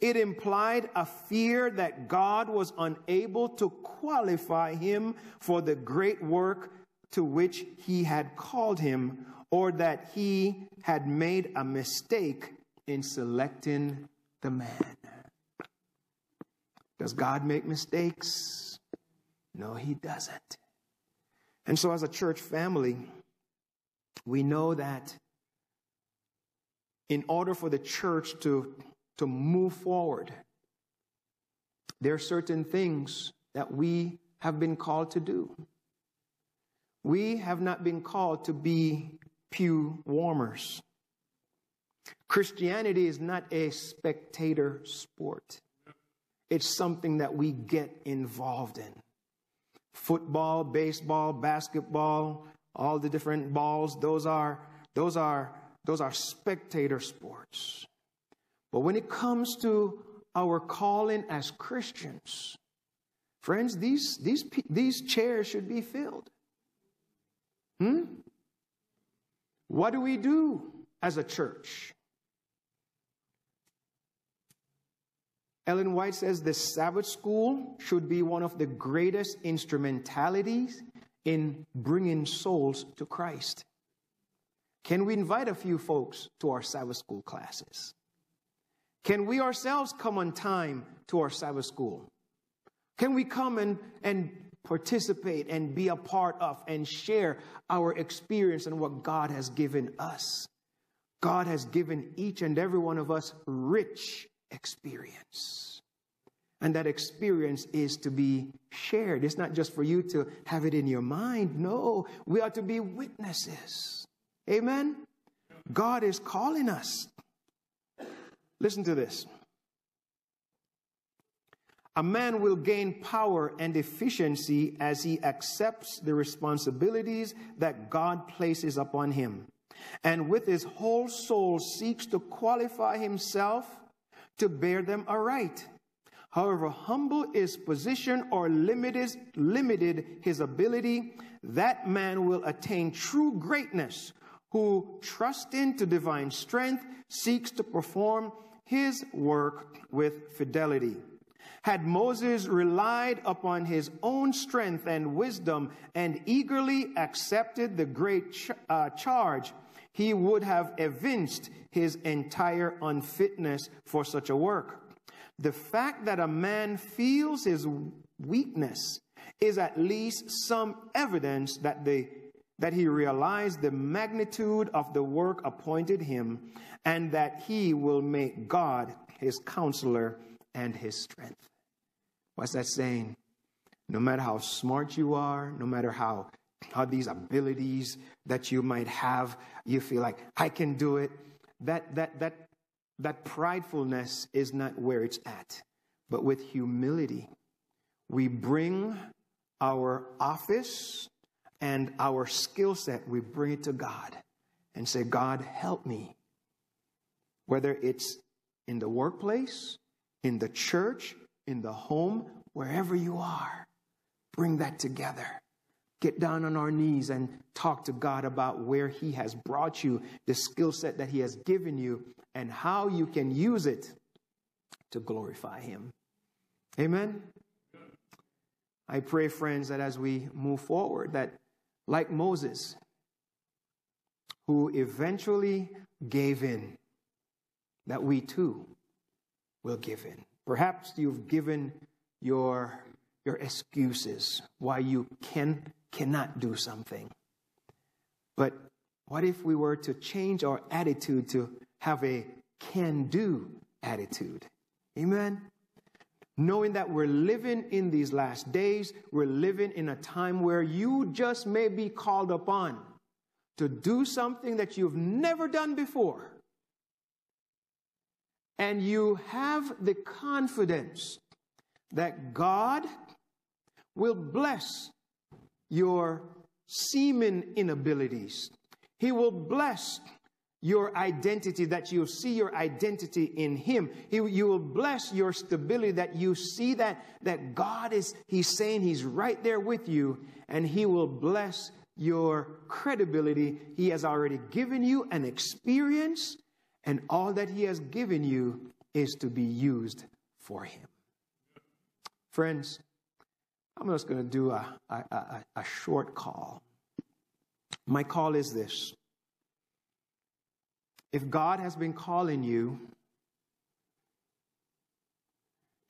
It 0.01 0.17
implied 0.17 0.89
a 0.95 1.05
fear 1.05 1.69
that 1.71 2.09
God 2.09 2.49
was 2.49 2.73
unable 2.77 3.47
to 3.49 3.69
qualify 3.69 4.75
him 4.75 5.15
for 5.39 5.61
the 5.61 5.75
great 5.75 6.21
work 6.21 6.71
to 7.11 7.23
which 7.23 7.65
he 7.77 8.03
had 8.03 8.35
called 8.35 8.79
him, 8.79 9.25
or 9.51 9.71
that 9.71 10.11
he 10.13 10.67
had 10.83 11.07
made 11.07 11.51
a 11.55 11.63
mistake 11.63 12.53
in 12.87 13.01
selecting 13.01 14.07
the 14.41 14.51
man. 14.51 14.97
Does 16.99 17.13
God 17.13 17.45
make 17.45 17.65
mistakes? 17.65 18.79
No, 19.55 19.73
he 19.73 19.93
doesn't. 19.95 20.57
And 21.65 21.77
so, 21.77 21.91
as 21.91 22.03
a 22.03 22.07
church 22.07 22.39
family, 22.41 22.97
we 24.25 24.43
know 24.43 24.73
that 24.73 25.15
in 27.09 27.23
order 27.27 27.53
for 27.53 27.69
the 27.69 27.79
church 27.79 28.39
to, 28.41 28.75
to 29.17 29.27
move 29.27 29.73
forward, 29.73 30.31
there 32.01 32.13
are 32.13 32.19
certain 32.19 32.63
things 32.63 33.33
that 33.53 33.71
we 33.71 34.19
have 34.39 34.59
been 34.59 34.75
called 34.75 35.11
to 35.11 35.19
do. 35.19 35.53
We 37.03 37.37
have 37.37 37.61
not 37.61 37.83
been 37.83 38.01
called 38.01 38.45
to 38.45 38.53
be 38.53 39.19
pew 39.51 40.03
warmers. 40.05 40.81
Christianity 42.27 43.07
is 43.07 43.19
not 43.19 43.45
a 43.51 43.69
spectator 43.71 44.81
sport. 44.83 45.61
It's 46.49 46.67
something 46.67 47.17
that 47.19 47.33
we 47.33 47.51
get 47.51 47.95
involved 48.05 48.77
in 48.77 48.93
football, 49.93 50.63
baseball, 50.63 51.33
basketball, 51.33 52.47
all 52.75 52.99
the 52.99 53.09
different 53.09 53.53
balls, 53.53 53.99
those 53.99 54.25
are, 54.25 54.59
those 54.95 55.17
are, 55.17 55.53
those 55.85 56.01
are 56.01 56.11
spectator 56.11 56.99
sports. 56.99 57.85
But 58.71 58.79
when 58.81 58.95
it 58.95 59.09
comes 59.09 59.57
to 59.57 60.01
our 60.35 60.59
calling 60.59 61.25
as 61.29 61.51
Christians, 61.51 62.55
friends, 63.41 63.77
these, 63.77 64.17
these, 64.17 64.45
these 64.69 65.01
chairs 65.01 65.47
should 65.47 65.67
be 65.67 65.81
filled. 65.81 66.29
Hmm? 67.79 68.01
What 69.67 69.93
do 69.93 70.01
we 70.01 70.17
do 70.17 70.63
as 71.01 71.17
a 71.17 71.23
church? 71.23 71.93
Ellen 75.67 75.93
White 75.93 76.15
says 76.15 76.41
the 76.41 76.53
Sabbath 76.53 77.05
school 77.05 77.77
should 77.79 78.09
be 78.09 78.23
one 78.23 78.41
of 78.41 78.57
the 78.57 78.65
greatest 78.65 79.37
instrumentalities 79.43 80.81
in 81.25 81.65
bringing 81.75 82.25
souls 82.25 82.87
to 82.97 83.05
Christ. 83.05 83.63
Can 84.83 85.05
we 85.05 85.13
invite 85.13 85.47
a 85.47 85.53
few 85.53 85.77
folks 85.77 86.27
to 86.39 86.49
our 86.49 86.63
Sabbath 86.63 86.97
school 86.97 87.21
classes? 87.21 87.93
Can 89.03 89.27
we 89.27 89.39
ourselves 89.39 89.93
come 89.93 90.17
on 90.17 90.31
time 90.31 90.85
to 91.07 91.19
our 91.19 91.29
Sabbath 91.29 91.65
school? 91.65 92.09
Can 92.97 93.13
we 93.13 93.23
come 93.23 93.59
and, 93.59 93.77
and 94.03 94.31
participate 94.63 95.47
and 95.49 95.73
be 95.73 95.87
a 95.87 95.95
part 95.95 96.35
of 96.39 96.61
and 96.67 96.87
share 96.87 97.37
our 97.69 97.93
experience 97.97 98.65
and 98.65 98.79
what 98.79 99.03
God 99.03 99.31
has 99.31 99.49
given 99.49 99.93
us? 99.99 100.47
God 101.21 101.47
has 101.47 101.65
given 101.65 102.11
each 102.15 102.41
and 102.41 102.57
every 102.57 102.79
one 102.79 102.97
of 102.97 103.11
us 103.11 103.33
rich 103.45 104.27
experience. 104.51 105.81
And 106.61 106.75
that 106.75 106.87
experience 106.87 107.65
is 107.71 107.97
to 107.97 108.11
be 108.11 108.47
shared. 108.71 109.23
It's 109.23 109.37
not 109.37 109.53
just 109.53 109.73
for 109.73 109.83
you 109.83 110.01
to 110.03 110.27
have 110.45 110.65
it 110.65 110.73
in 110.73 110.87
your 110.87 111.01
mind. 111.01 111.57
No, 111.57 112.05
we 112.25 112.41
are 112.41 112.49
to 112.51 112.61
be 112.61 112.79
witnesses. 112.79 114.05
Amen? 114.49 114.95
God 115.71 116.03
is 116.03 116.19
calling 116.19 116.69
us. 116.69 117.07
Listen 118.59 118.83
to 118.83 118.95
this. 118.95 119.25
A 121.99 122.03
man 122.03 122.39
will 122.39 122.55
gain 122.55 123.01
power 123.01 123.51
and 123.59 123.75
efficiency 123.75 124.77
as 124.79 125.03
he 125.03 125.21
accepts 125.21 125.99
the 125.99 126.13
responsibilities 126.13 127.35
that 127.57 127.89
God 127.89 128.25
places 128.29 128.77
upon 128.77 129.11
him, 129.11 129.47
and 130.05 130.29
with 130.29 130.45
his 130.45 130.63
whole 130.63 131.09
soul 131.09 131.59
seeks 131.59 132.05
to 132.05 132.21
qualify 132.21 132.97
himself 132.97 133.65
to 134.37 134.47
bear 134.47 134.81
them 134.81 135.03
aright. 135.09 135.67
however 136.29 136.69
humble 136.69 137.25
his 137.33 137.57
position 137.57 138.23
or 138.31 138.49
limited, 138.49 139.09
limited 139.35 140.05
his 140.21 140.39
ability, 140.39 141.15
that 141.43 141.87
man 141.87 142.25
will 142.25 142.43
attain 142.45 142.91
true 142.91 143.33
greatness 143.39 144.13
who, 144.51 144.99
trusting 145.01 145.75
to 145.77 145.85
divine 145.85 146.31
strength, 146.31 146.85
seeks 147.09 147.51
to 147.51 147.63
perform 147.63 148.31
his 148.63 149.03
work 149.13 149.79
with 149.91 150.31
fidelity. 150.37 150.95
Had 151.63 151.85
Moses 151.85 152.47
relied 152.47 153.21
upon 153.25 153.65
his 153.65 153.91
own 154.01 154.31
strength 154.33 154.87
and 154.87 155.15
wisdom 155.15 155.71
and 155.95 156.21
eagerly 156.25 156.87
accepted 156.95 157.75
the 157.75 157.85
great 157.85 158.31
ch- 158.31 158.51
uh, 158.69 158.89
charge, 158.91 159.53
he 159.91 160.13
would 160.13 160.43
have 160.43 160.73
evinced 160.77 161.49
his 161.71 161.95
entire 162.03 162.77
unfitness 162.81 163.69
for 163.85 164.05
such 164.05 164.29
a 164.29 164.35
work. 164.35 164.81
The 165.37 165.51
fact 165.51 166.05
that 166.05 166.19
a 166.19 166.27
man 166.27 166.77
feels 166.77 167.43
his 167.43 167.67
weakness 168.25 168.99
is 169.41 169.57
at 169.57 169.79
least 169.79 170.29
some 170.47 170.75
evidence 170.95 171.57
that, 171.57 171.85
the, 171.85 172.07
that 172.59 172.73
he 172.73 172.87
realized 172.87 173.61
the 173.61 173.71
magnitude 173.71 174.69
of 174.73 174.93
the 174.93 175.03
work 175.03 175.41
appointed 175.45 176.01
him 176.01 176.51
and 176.85 177.11
that 177.11 177.43
he 177.45 177.73
will 177.73 178.01
make 178.01 178.47
God 178.47 178.93
his 179.19 179.39
counselor 179.45 180.19
and 180.53 180.75
his 180.75 180.95
strength. 180.95 181.48
What's 182.39 182.53
that 182.53 182.67
saying? 182.67 183.17
No 183.89 183.99
matter 183.99 184.21
how 184.21 184.37
smart 184.37 184.95
you 184.95 185.13
are, 185.13 185.51
no 185.59 185.65
matter 185.65 185.91
how, 185.91 186.27
how 186.71 186.85
these 186.85 187.07
abilities 187.07 187.97
that 188.27 188.49
you 188.49 188.63
might 188.63 188.87
have, 188.87 189.37
you 189.65 189.81
feel 189.81 190.01
like, 190.01 190.19
I 190.37 190.47
can 190.47 190.75
do 190.75 190.95
it. 190.95 191.11
That, 191.59 191.93
that, 191.95 192.17
that, 192.21 192.47
that 192.99 193.25
pridefulness 193.25 194.27
is 194.31 194.53
not 194.53 194.79
where 194.79 195.03
it's 195.03 195.19
at. 195.25 195.61
But 196.09 196.23
with 196.23 196.39
humility, 196.39 197.27
we 198.07 198.29
bring 198.29 198.97
our 199.59 200.05
office 200.17 201.09
and 201.59 201.91
our 201.99 202.25
skill 202.25 202.73
set, 202.73 203.05
we 203.09 203.19
bring 203.19 203.51
it 203.51 203.63
to 203.63 203.73
God 203.73 204.15
and 204.75 204.87
say, 204.87 205.03
God, 205.03 205.41
help 205.41 205.85
me. 205.85 206.15
Whether 207.47 207.77
it's 207.81 208.17
in 208.65 208.79
the 208.79 208.87
workplace, 208.87 209.77
in 210.23 210.39
the 210.39 210.47
church, 210.47 211.17
in 211.49 211.61
the 211.61 211.73
home, 211.73 212.25
wherever 212.53 212.95
you 212.95 213.17
are, 213.17 213.67
bring 214.33 214.57
that 214.57 214.79
together. 214.79 215.27
Get 216.01 216.19
down 216.19 216.45
on 216.45 216.55
our 216.55 216.71
knees 216.71 217.09
and 217.09 217.27
talk 217.55 217.83
to 217.85 217.91
God 217.91 218.23
about 218.23 218.59
where 218.59 218.87
He 218.87 219.11
has 219.13 219.35
brought 219.35 219.83
you, 219.83 220.01
the 220.27 220.33
skill 220.33 220.71
set 220.71 220.97
that 220.99 221.09
He 221.09 221.19
has 221.19 221.35
given 221.45 221.77
you, 221.77 222.05
and 222.35 222.49
how 222.49 222.87
you 222.87 223.05
can 223.05 223.35
use 223.35 223.65
it 223.65 223.91
to 224.91 224.99
glorify 224.99 225.59
Him. 225.59 225.89
Amen. 226.79 227.21
I 228.87 229.01
pray, 229.01 229.27
friends, 229.27 229.67
that 229.67 229.79
as 229.79 229.99
we 229.99 230.29
move 230.33 230.61
forward, 230.61 231.13
that 231.13 231.33
like 231.87 232.09
Moses, 232.09 232.75
who 234.47 234.69
eventually 234.73 235.69
gave 236.07 236.43
in, 236.43 236.75
that 237.87 238.01
we 238.01 238.21
too 238.21 238.65
will 239.63 239.77
give 239.77 240.05
in. 240.05 240.23
Perhaps 240.49 240.93
you've 240.95 241.27
given 241.27 241.71
your, 242.21 242.83
your 243.23 243.35
excuses 243.35 244.41
why 244.57 244.79
you 244.79 245.05
can, 245.21 245.61
cannot 245.91 246.39
do 246.39 246.55
something. 246.55 247.07
But 248.35 248.53
what 249.05 249.23
if 249.23 249.45
we 249.45 249.55
were 249.55 249.75
to 249.75 249.93
change 249.93 250.43
our 250.43 250.61
attitude 250.71 251.29
to 251.29 251.51
have 251.81 252.03
a 252.03 252.25
can 252.59 253.03
do 253.03 253.47
attitude? 253.83 254.47
Amen 254.97 255.39
knowing 256.35 256.71
that 256.71 256.89
we're 256.89 257.05
living 257.05 257.65
in 257.71 257.91
these 257.91 258.13
last 258.13 258.49
days, 258.53 258.93
we're 259.11 259.25
living 259.25 259.71
in 259.73 259.89
a 259.89 259.95
time 259.97 260.39
where 260.39 260.61
you 260.63 261.11
just 261.11 261.45
may 261.45 261.67
be 261.67 261.89
called 261.89 262.31
upon 262.31 262.79
to 263.57 263.67
do 263.67 264.05
something 264.05 264.55
that 264.55 264.77
you've 264.77 264.95
never 264.95 265.49
done 265.49 265.75
before. 265.75 266.31
And 268.59 268.83
you 268.83 269.17
have 269.27 269.73
the 269.83 269.95
confidence 269.95 271.17
that 271.93 272.33
God 272.33 272.83
will 273.95 274.15
bless 274.15 274.91
your 275.69 276.21
seeming 276.67 277.53
inabilities. 277.55 278.51
He 278.99 279.11
will 279.11 279.31
bless 279.31 280.01
your 280.61 280.95
identity, 280.97 281.63
that 281.65 281.91
you 281.91 282.05
see 282.05 282.33
your 282.33 282.53
identity 282.53 283.31
in 283.37 283.55
Him. 283.55 283.89
He, 284.09 284.17
you 284.17 284.47
will 284.47 284.59
bless 284.59 285.13
your 285.13 285.31
stability, 285.31 285.91
that 285.93 286.17
you 286.17 286.35
see 286.35 286.73
that, 286.73 287.05
that 287.23 287.55
God 287.55 287.93
is, 287.93 288.13
He's 288.27 288.57
saying 288.57 288.81
He's 288.81 289.05
right 289.05 289.41
there 289.41 289.61
with 289.61 289.87
you, 289.87 290.19
and 290.49 290.67
He 290.67 290.85
will 290.85 291.07
bless 291.07 291.71
your 291.95 292.59
credibility. 292.67 293.57
He 293.77 293.89
has 293.89 294.03
already 294.03 294.39
given 294.51 294.83
you 294.83 295.07
an 295.11 295.23
experience, 295.23 296.35
and 296.85 297.01
all 297.09 297.33
that 297.33 297.49
He 297.49 297.63
has 297.63 297.79
given 297.79 298.23
you 298.23 298.71
is 298.93 299.15
to 299.19 299.27
be 299.27 299.43
used 299.43 300.05
for 300.39 300.63
Him. 300.63 300.87
Friends, 302.31 302.79
I'm 303.77 303.87
just 303.89 304.07
going 304.07 304.19
to 304.19 304.29
do 304.29 304.51
a, 304.51 304.75
a, 304.89 304.95
a, 305.11 305.43
a 305.55 305.63
short 305.63 306.15
call. 306.15 306.61
My 307.87 308.03
call 308.03 308.35
is 308.35 308.53
this 308.53 308.93
if 311.11 311.29
God 311.29 311.59
has 311.59 311.75
been 311.75 311.93
calling 311.93 312.43
you 312.43 312.79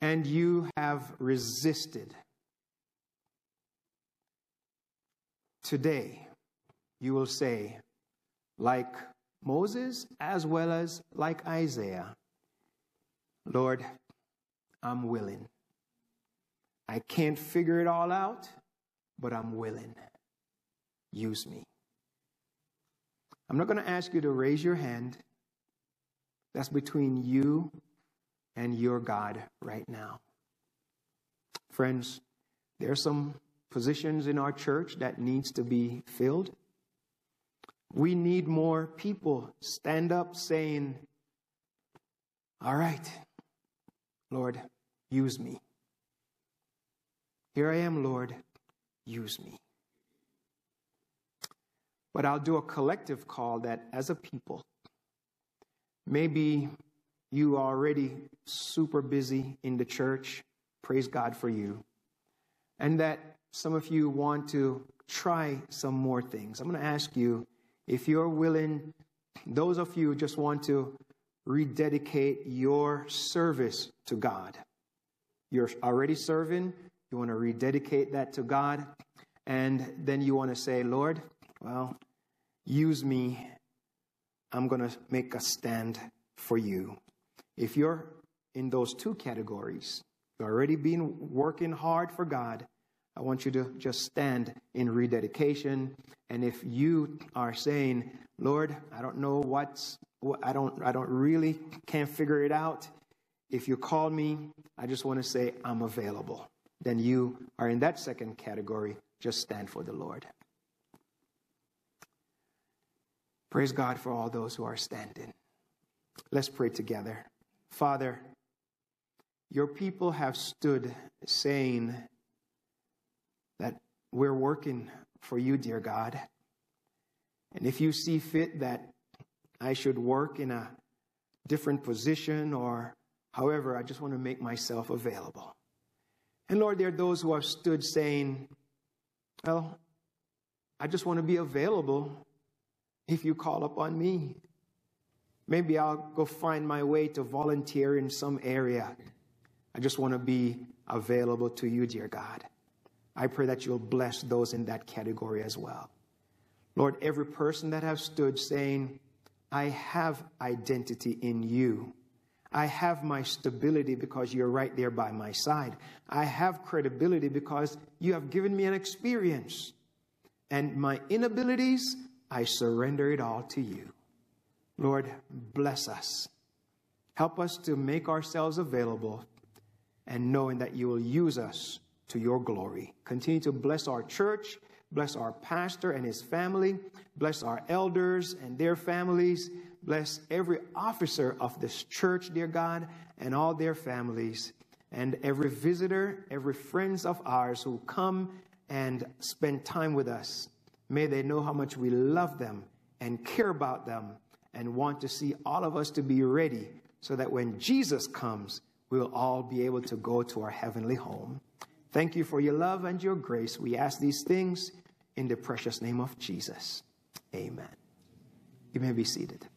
and 0.01 0.25
you 0.25 0.69
have 0.77 1.11
resisted, 1.19 2.15
today 5.63 6.25
you 7.01 7.13
will 7.13 7.25
say, 7.25 7.77
like 8.57 8.93
Moses 9.43 10.05
as 10.19 10.45
well 10.45 10.71
as 10.71 11.01
like 11.13 11.45
Isaiah, 11.47 12.15
Lord, 13.45 13.85
I'm 14.83 15.03
willing. 15.03 15.47
I 16.87 17.01
can't 17.07 17.37
figure 17.37 17.79
it 17.79 17.87
all 17.87 18.11
out, 18.11 18.49
but 19.19 19.33
I'm 19.33 19.55
willing. 19.55 19.95
Use 21.11 21.47
me. 21.47 21.63
I'm 23.49 23.57
not 23.57 23.67
going 23.67 23.83
to 23.83 23.89
ask 23.89 24.13
you 24.13 24.21
to 24.21 24.29
raise 24.29 24.63
your 24.63 24.75
hand. 24.75 25.17
That's 26.53 26.69
between 26.69 27.23
you 27.23 27.71
and 28.55 28.75
your 28.75 28.99
God 28.99 29.41
right 29.61 29.87
now. 29.87 30.19
Friends, 31.71 32.21
there 32.79 32.91
are 32.91 32.95
some 32.95 33.35
positions 33.71 34.27
in 34.27 34.37
our 34.37 34.51
church 34.51 34.97
that 34.99 35.19
needs 35.19 35.51
to 35.53 35.63
be 35.63 36.01
filled. 36.05 36.51
We 37.93 38.15
need 38.15 38.47
more 38.47 38.87
people 38.87 39.53
stand 39.61 40.11
up 40.11 40.35
saying, 40.35 40.95
"All 42.61 42.75
right, 42.75 43.11
Lord, 44.31 44.61
use 45.09 45.39
me. 45.39 45.59
Here 47.55 47.71
I 47.71 47.77
am, 47.77 48.03
Lord, 48.03 48.35
use 49.05 49.39
me." 49.39 49.57
But 52.13 52.25
I'll 52.25 52.39
do 52.39 52.57
a 52.57 52.61
collective 52.61 53.27
call 53.27 53.59
that 53.61 53.87
as 53.91 54.09
a 54.09 54.15
people, 54.15 54.63
maybe 56.05 56.69
you 57.31 57.57
are 57.57 57.67
already 57.67 58.29
super 58.45 59.01
busy 59.01 59.57
in 59.63 59.77
the 59.77 59.85
church. 59.85 60.43
Praise 60.81 61.07
God 61.07 61.35
for 61.35 61.49
you. 61.49 61.83
And 62.79 62.99
that 62.99 63.37
some 63.51 63.73
of 63.73 63.87
you 63.87 64.09
want 64.09 64.49
to 64.49 64.85
try 65.07 65.61
some 65.69 65.93
more 65.93 66.21
things. 66.21 66.59
I'm 66.59 66.67
going 66.67 66.79
to 66.79 66.85
ask 66.85 67.15
you 67.15 67.47
if 67.89 68.07
you're 68.07 68.29
willing, 68.29 68.93
those 69.47 69.79
of 69.79 69.97
you 69.97 70.13
just 70.13 70.37
want 70.37 70.61
to 70.63 70.95
rededicate 71.45 72.43
your 72.45 73.05
service 73.09 73.89
to 74.05 74.15
God. 74.15 74.57
You're 75.51 75.71
already 75.81 76.13
serving, 76.13 76.71
you 77.11 77.17
want 77.17 77.29
to 77.31 77.35
rededicate 77.35 78.13
that 78.13 78.31
to 78.33 78.43
God, 78.43 78.85
and 79.47 79.91
then 79.97 80.21
you 80.21 80.35
want 80.35 80.51
to 80.51 80.55
say, 80.55 80.83
Lord, 80.83 81.23
well, 81.61 81.97
use 82.65 83.03
me. 83.03 83.47
I'm 84.51 84.67
going 84.67 84.87
to 84.87 84.95
make 85.09 85.33
a 85.33 85.39
stand 85.39 85.99
for 86.37 86.59
you. 86.59 86.95
If 87.57 87.75
you're 87.75 88.05
in 88.53 88.69
those 88.69 88.93
two 88.93 89.15
categories, 89.15 90.03
you've 90.39 90.47
already 90.47 90.75
been 90.75 91.15
working 91.31 91.71
hard 91.71 92.11
for 92.11 92.25
God, 92.25 92.67
I 93.19 93.21
want 93.21 93.43
you 93.43 93.51
to 93.51 93.73
just 93.77 94.05
stand 94.05 94.53
in 94.75 94.89
rededication. 94.89 95.93
And 96.29 96.41
if 96.41 96.63
you 96.63 97.19
are 97.35 97.53
saying, 97.53 98.09
Lord, 98.39 98.73
I 98.95 99.01
don't 99.01 99.17
know 99.17 99.39
what's, 99.39 99.97
what, 100.21 100.39
I 100.41 100.53
don't, 100.53 100.81
I 100.85 100.93
don't 100.93 101.09
really 101.09 101.59
can't 101.85 102.09
figure 102.09 102.45
it 102.45 102.51
out. 102.53 102.87
If 103.49 103.67
you 103.67 103.75
call 103.75 104.09
me, 104.09 104.37
I 104.77 104.87
just 104.87 105.03
want 105.03 105.21
to 105.21 105.29
say 105.29 105.53
I'm 105.65 105.81
available. 105.81 106.47
Then 106.81 106.97
you 106.97 107.37
are 107.59 107.67
in 107.67 107.79
that 107.79 107.99
second 107.99 108.37
category. 108.37 108.95
Just 109.19 109.41
stand 109.41 109.69
for 109.69 109.83
the 109.83 109.91
Lord. 109.91 110.25
Praise 113.49 113.73
God 113.73 113.99
for 113.99 114.13
all 114.13 114.29
those 114.29 114.55
who 114.55 114.63
are 114.63 114.77
standing. 114.77 115.33
Let's 116.31 116.47
pray 116.47 116.69
together. 116.69 117.25
Father, 117.71 118.21
your 119.51 119.67
people 119.67 120.11
have 120.11 120.37
stood 120.37 120.95
saying 121.25 121.93
we're 124.11 124.33
working 124.33 124.89
for 125.21 125.37
you, 125.37 125.57
dear 125.57 125.79
God. 125.79 126.19
And 127.55 127.65
if 127.65 127.81
you 127.81 127.91
see 127.91 128.19
fit 128.19 128.59
that 128.59 128.89
I 129.59 129.73
should 129.73 129.97
work 129.97 130.39
in 130.39 130.51
a 130.51 130.69
different 131.47 131.83
position 131.83 132.53
or 132.53 132.95
however, 133.31 133.75
I 133.75 133.83
just 133.83 134.01
want 134.01 134.13
to 134.13 134.19
make 134.19 134.41
myself 134.41 134.89
available. 134.89 135.55
And 136.47 136.59
Lord, 136.59 136.77
there 136.77 136.87
are 136.87 136.91
those 136.91 137.21
who 137.21 137.33
have 137.33 137.45
stood 137.45 137.83
saying, 137.83 138.47
Well, 139.45 139.77
I 140.79 140.87
just 140.87 141.05
want 141.05 141.17
to 141.17 141.23
be 141.23 141.37
available 141.37 142.25
if 143.07 143.25
you 143.25 143.35
call 143.35 143.63
upon 143.63 143.97
me. 143.97 144.35
Maybe 145.47 145.77
I'll 145.77 146.11
go 146.15 146.25
find 146.25 146.67
my 146.67 146.83
way 146.83 147.07
to 147.09 147.23
volunteer 147.23 147.97
in 147.97 148.09
some 148.09 148.39
area. 148.43 148.95
I 149.73 149.79
just 149.79 149.97
want 149.97 150.13
to 150.13 150.19
be 150.19 150.57
available 150.87 151.49
to 151.51 151.67
you, 151.67 151.87
dear 151.87 152.07
God. 152.07 152.43
I 153.19 153.27
pray 153.27 153.47
that 153.47 153.65
you'll 153.65 153.79
bless 153.79 154.21
those 154.21 154.53
in 154.53 154.63
that 154.65 154.87
category 154.87 155.43
as 155.43 155.57
well. 155.57 155.89
Lord, 156.77 156.95
every 157.01 157.25
person 157.25 157.69
that 157.71 157.83
has 157.83 158.01
stood 158.01 158.39
saying, 158.39 158.97
I 159.51 159.65
have 159.65 160.23
identity 160.39 161.19
in 161.21 161.43
you. 161.43 161.93
I 162.53 162.65
have 162.65 163.03
my 163.03 163.23
stability 163.23 163.95
because 163.95 164.33
you're 164.33 164.49
right 164.49 164.73
there 164.77 164.89
by 164.89 165.11
my 165.11 165.33
side. 165.33 165.75
I 166.07 166.23
have 166.23 166.63
credibility 166.63 167.27
because 167.27 167.77
you 167.99 168.13
have 168.13 168.29
given 168.29 168.55
me 168.55 168.63
an 168.63 168.73
experience. 168.73 169.73
And 170.49 170.77
my 170.77 171.01
inabilities, 171.09 171.97
I 172.31 172.45
surrender 172.45 173.11
it 173.11 173.19
all 173.19 173.43
to 173.49 173.61
you. 173.61 173.91
Lord, 174.77 175.11
bless 175.29 175.89
us. 175.89 176.29
Help 177.15 177.37
us 177.37 177.57
to 177.57 177.75
make 177.75 178.07
ourselves 178.07 178.59
available 178.59 179.25
and 180.07 180.31
knowing 180.31 180.59
that 180.59 180.73
you 180.73 180.87
will 180.87 181.01
use 181.01 181.37
us 181.37 181.79
to 182.09 182.19
your 182.19 182.39
glory. 182.39 182.93
Continue 183.05 183.39
to 183.41 183.51
bless 183.51 183.87
our 183.87 184.03
church, 184.03 184.57
bless 184.91 185.15
our 185.15 185.31
pastor 185.31 185.91
and 185.91 186.05
his 186.05 186.21
family, 186.21 186.77
bless 187.17 187.43
our 187.43 187.63
elders 187.69 188.35
and 188.43 188.57
their 188.57 188.75
families, 188.75 189.49
bless 189.83 190.21
every 190.29 190.59
officer 190.75 191.37
of 191.39 191.59
this 191.61 191.83
church, 191.83 192.33
dear 192.33 192.47
God, 192.47 192.87
and 193.19 193.33
all 193.33 193.53
their 193.53 193.75
families, 193.75 194.53
and 194.91 195.17
every 195.23 195.49
visitor, 195.49 196.25
every 196.31 196.53
friends 196.53 197.05
of 197.05 197.21
ours 197.25 197.63
who 197.63 197.79
come 197.85 198.29
and 198.69 199.05
spend 199.19 199.65
time 199.65 199.93
with 199.93 200.07
us. 200.07 200.49
May 200.89 201.05
they 201.05 201.23
know 201.23 201.41
how 201.41 201.53
much 201.53 201.77
we 201.77 201.89
love 201.89 202.37
them 202.39 202.63
and 202.99 203.23
care 203.25 203.49
about 203.49 203.85
them 203.85 204.11
and 204.53 204.75
want 204.75 204.99
to 205.01 205.07
see 205.07 205.35
all 205.45 205.63
of 205.63 205.77
us 205.77 205.91
to 205.91 206.01
be 206.01 206.23
ready 206.23 206.67
so 207.01 207.15
that 207.15 207.31
when 207.31 207.59
Jesus 207.59 208.07
comes, 208.07 208.61
we'll 208.89 209.13
all 209.13 209.43
be 209.43 209.65
able 209.65 209.81
to 209.81 209.95
go 209.97 210.23
to 210.23 210.41
our 210.41 210.49
heavenly 210.49 210.95
home. 210.95 211.39
Thank 211.91 212.15
you 212.15 212.23
for 212.23 212.39
your 212.39 212.53
love 212.53 212.85
and 212.85 213.01
your 213.01 213.15
grace. 213.15 213.59
We 213.59 213.75
ask 213.75 213.99
these 213.99 214.21
things 214.23 214.71
in 215.15 215.27
the 215.27 215.35
precious 215.35 215.81
name 215.81 215.99
of 215.99 216.17
Jesus. 216.19 216.83
Amen. 217.35 217.67
You 218.73 218.81
may 218.81 218.91
be 218.91 219.03
seated. 219.03 219.47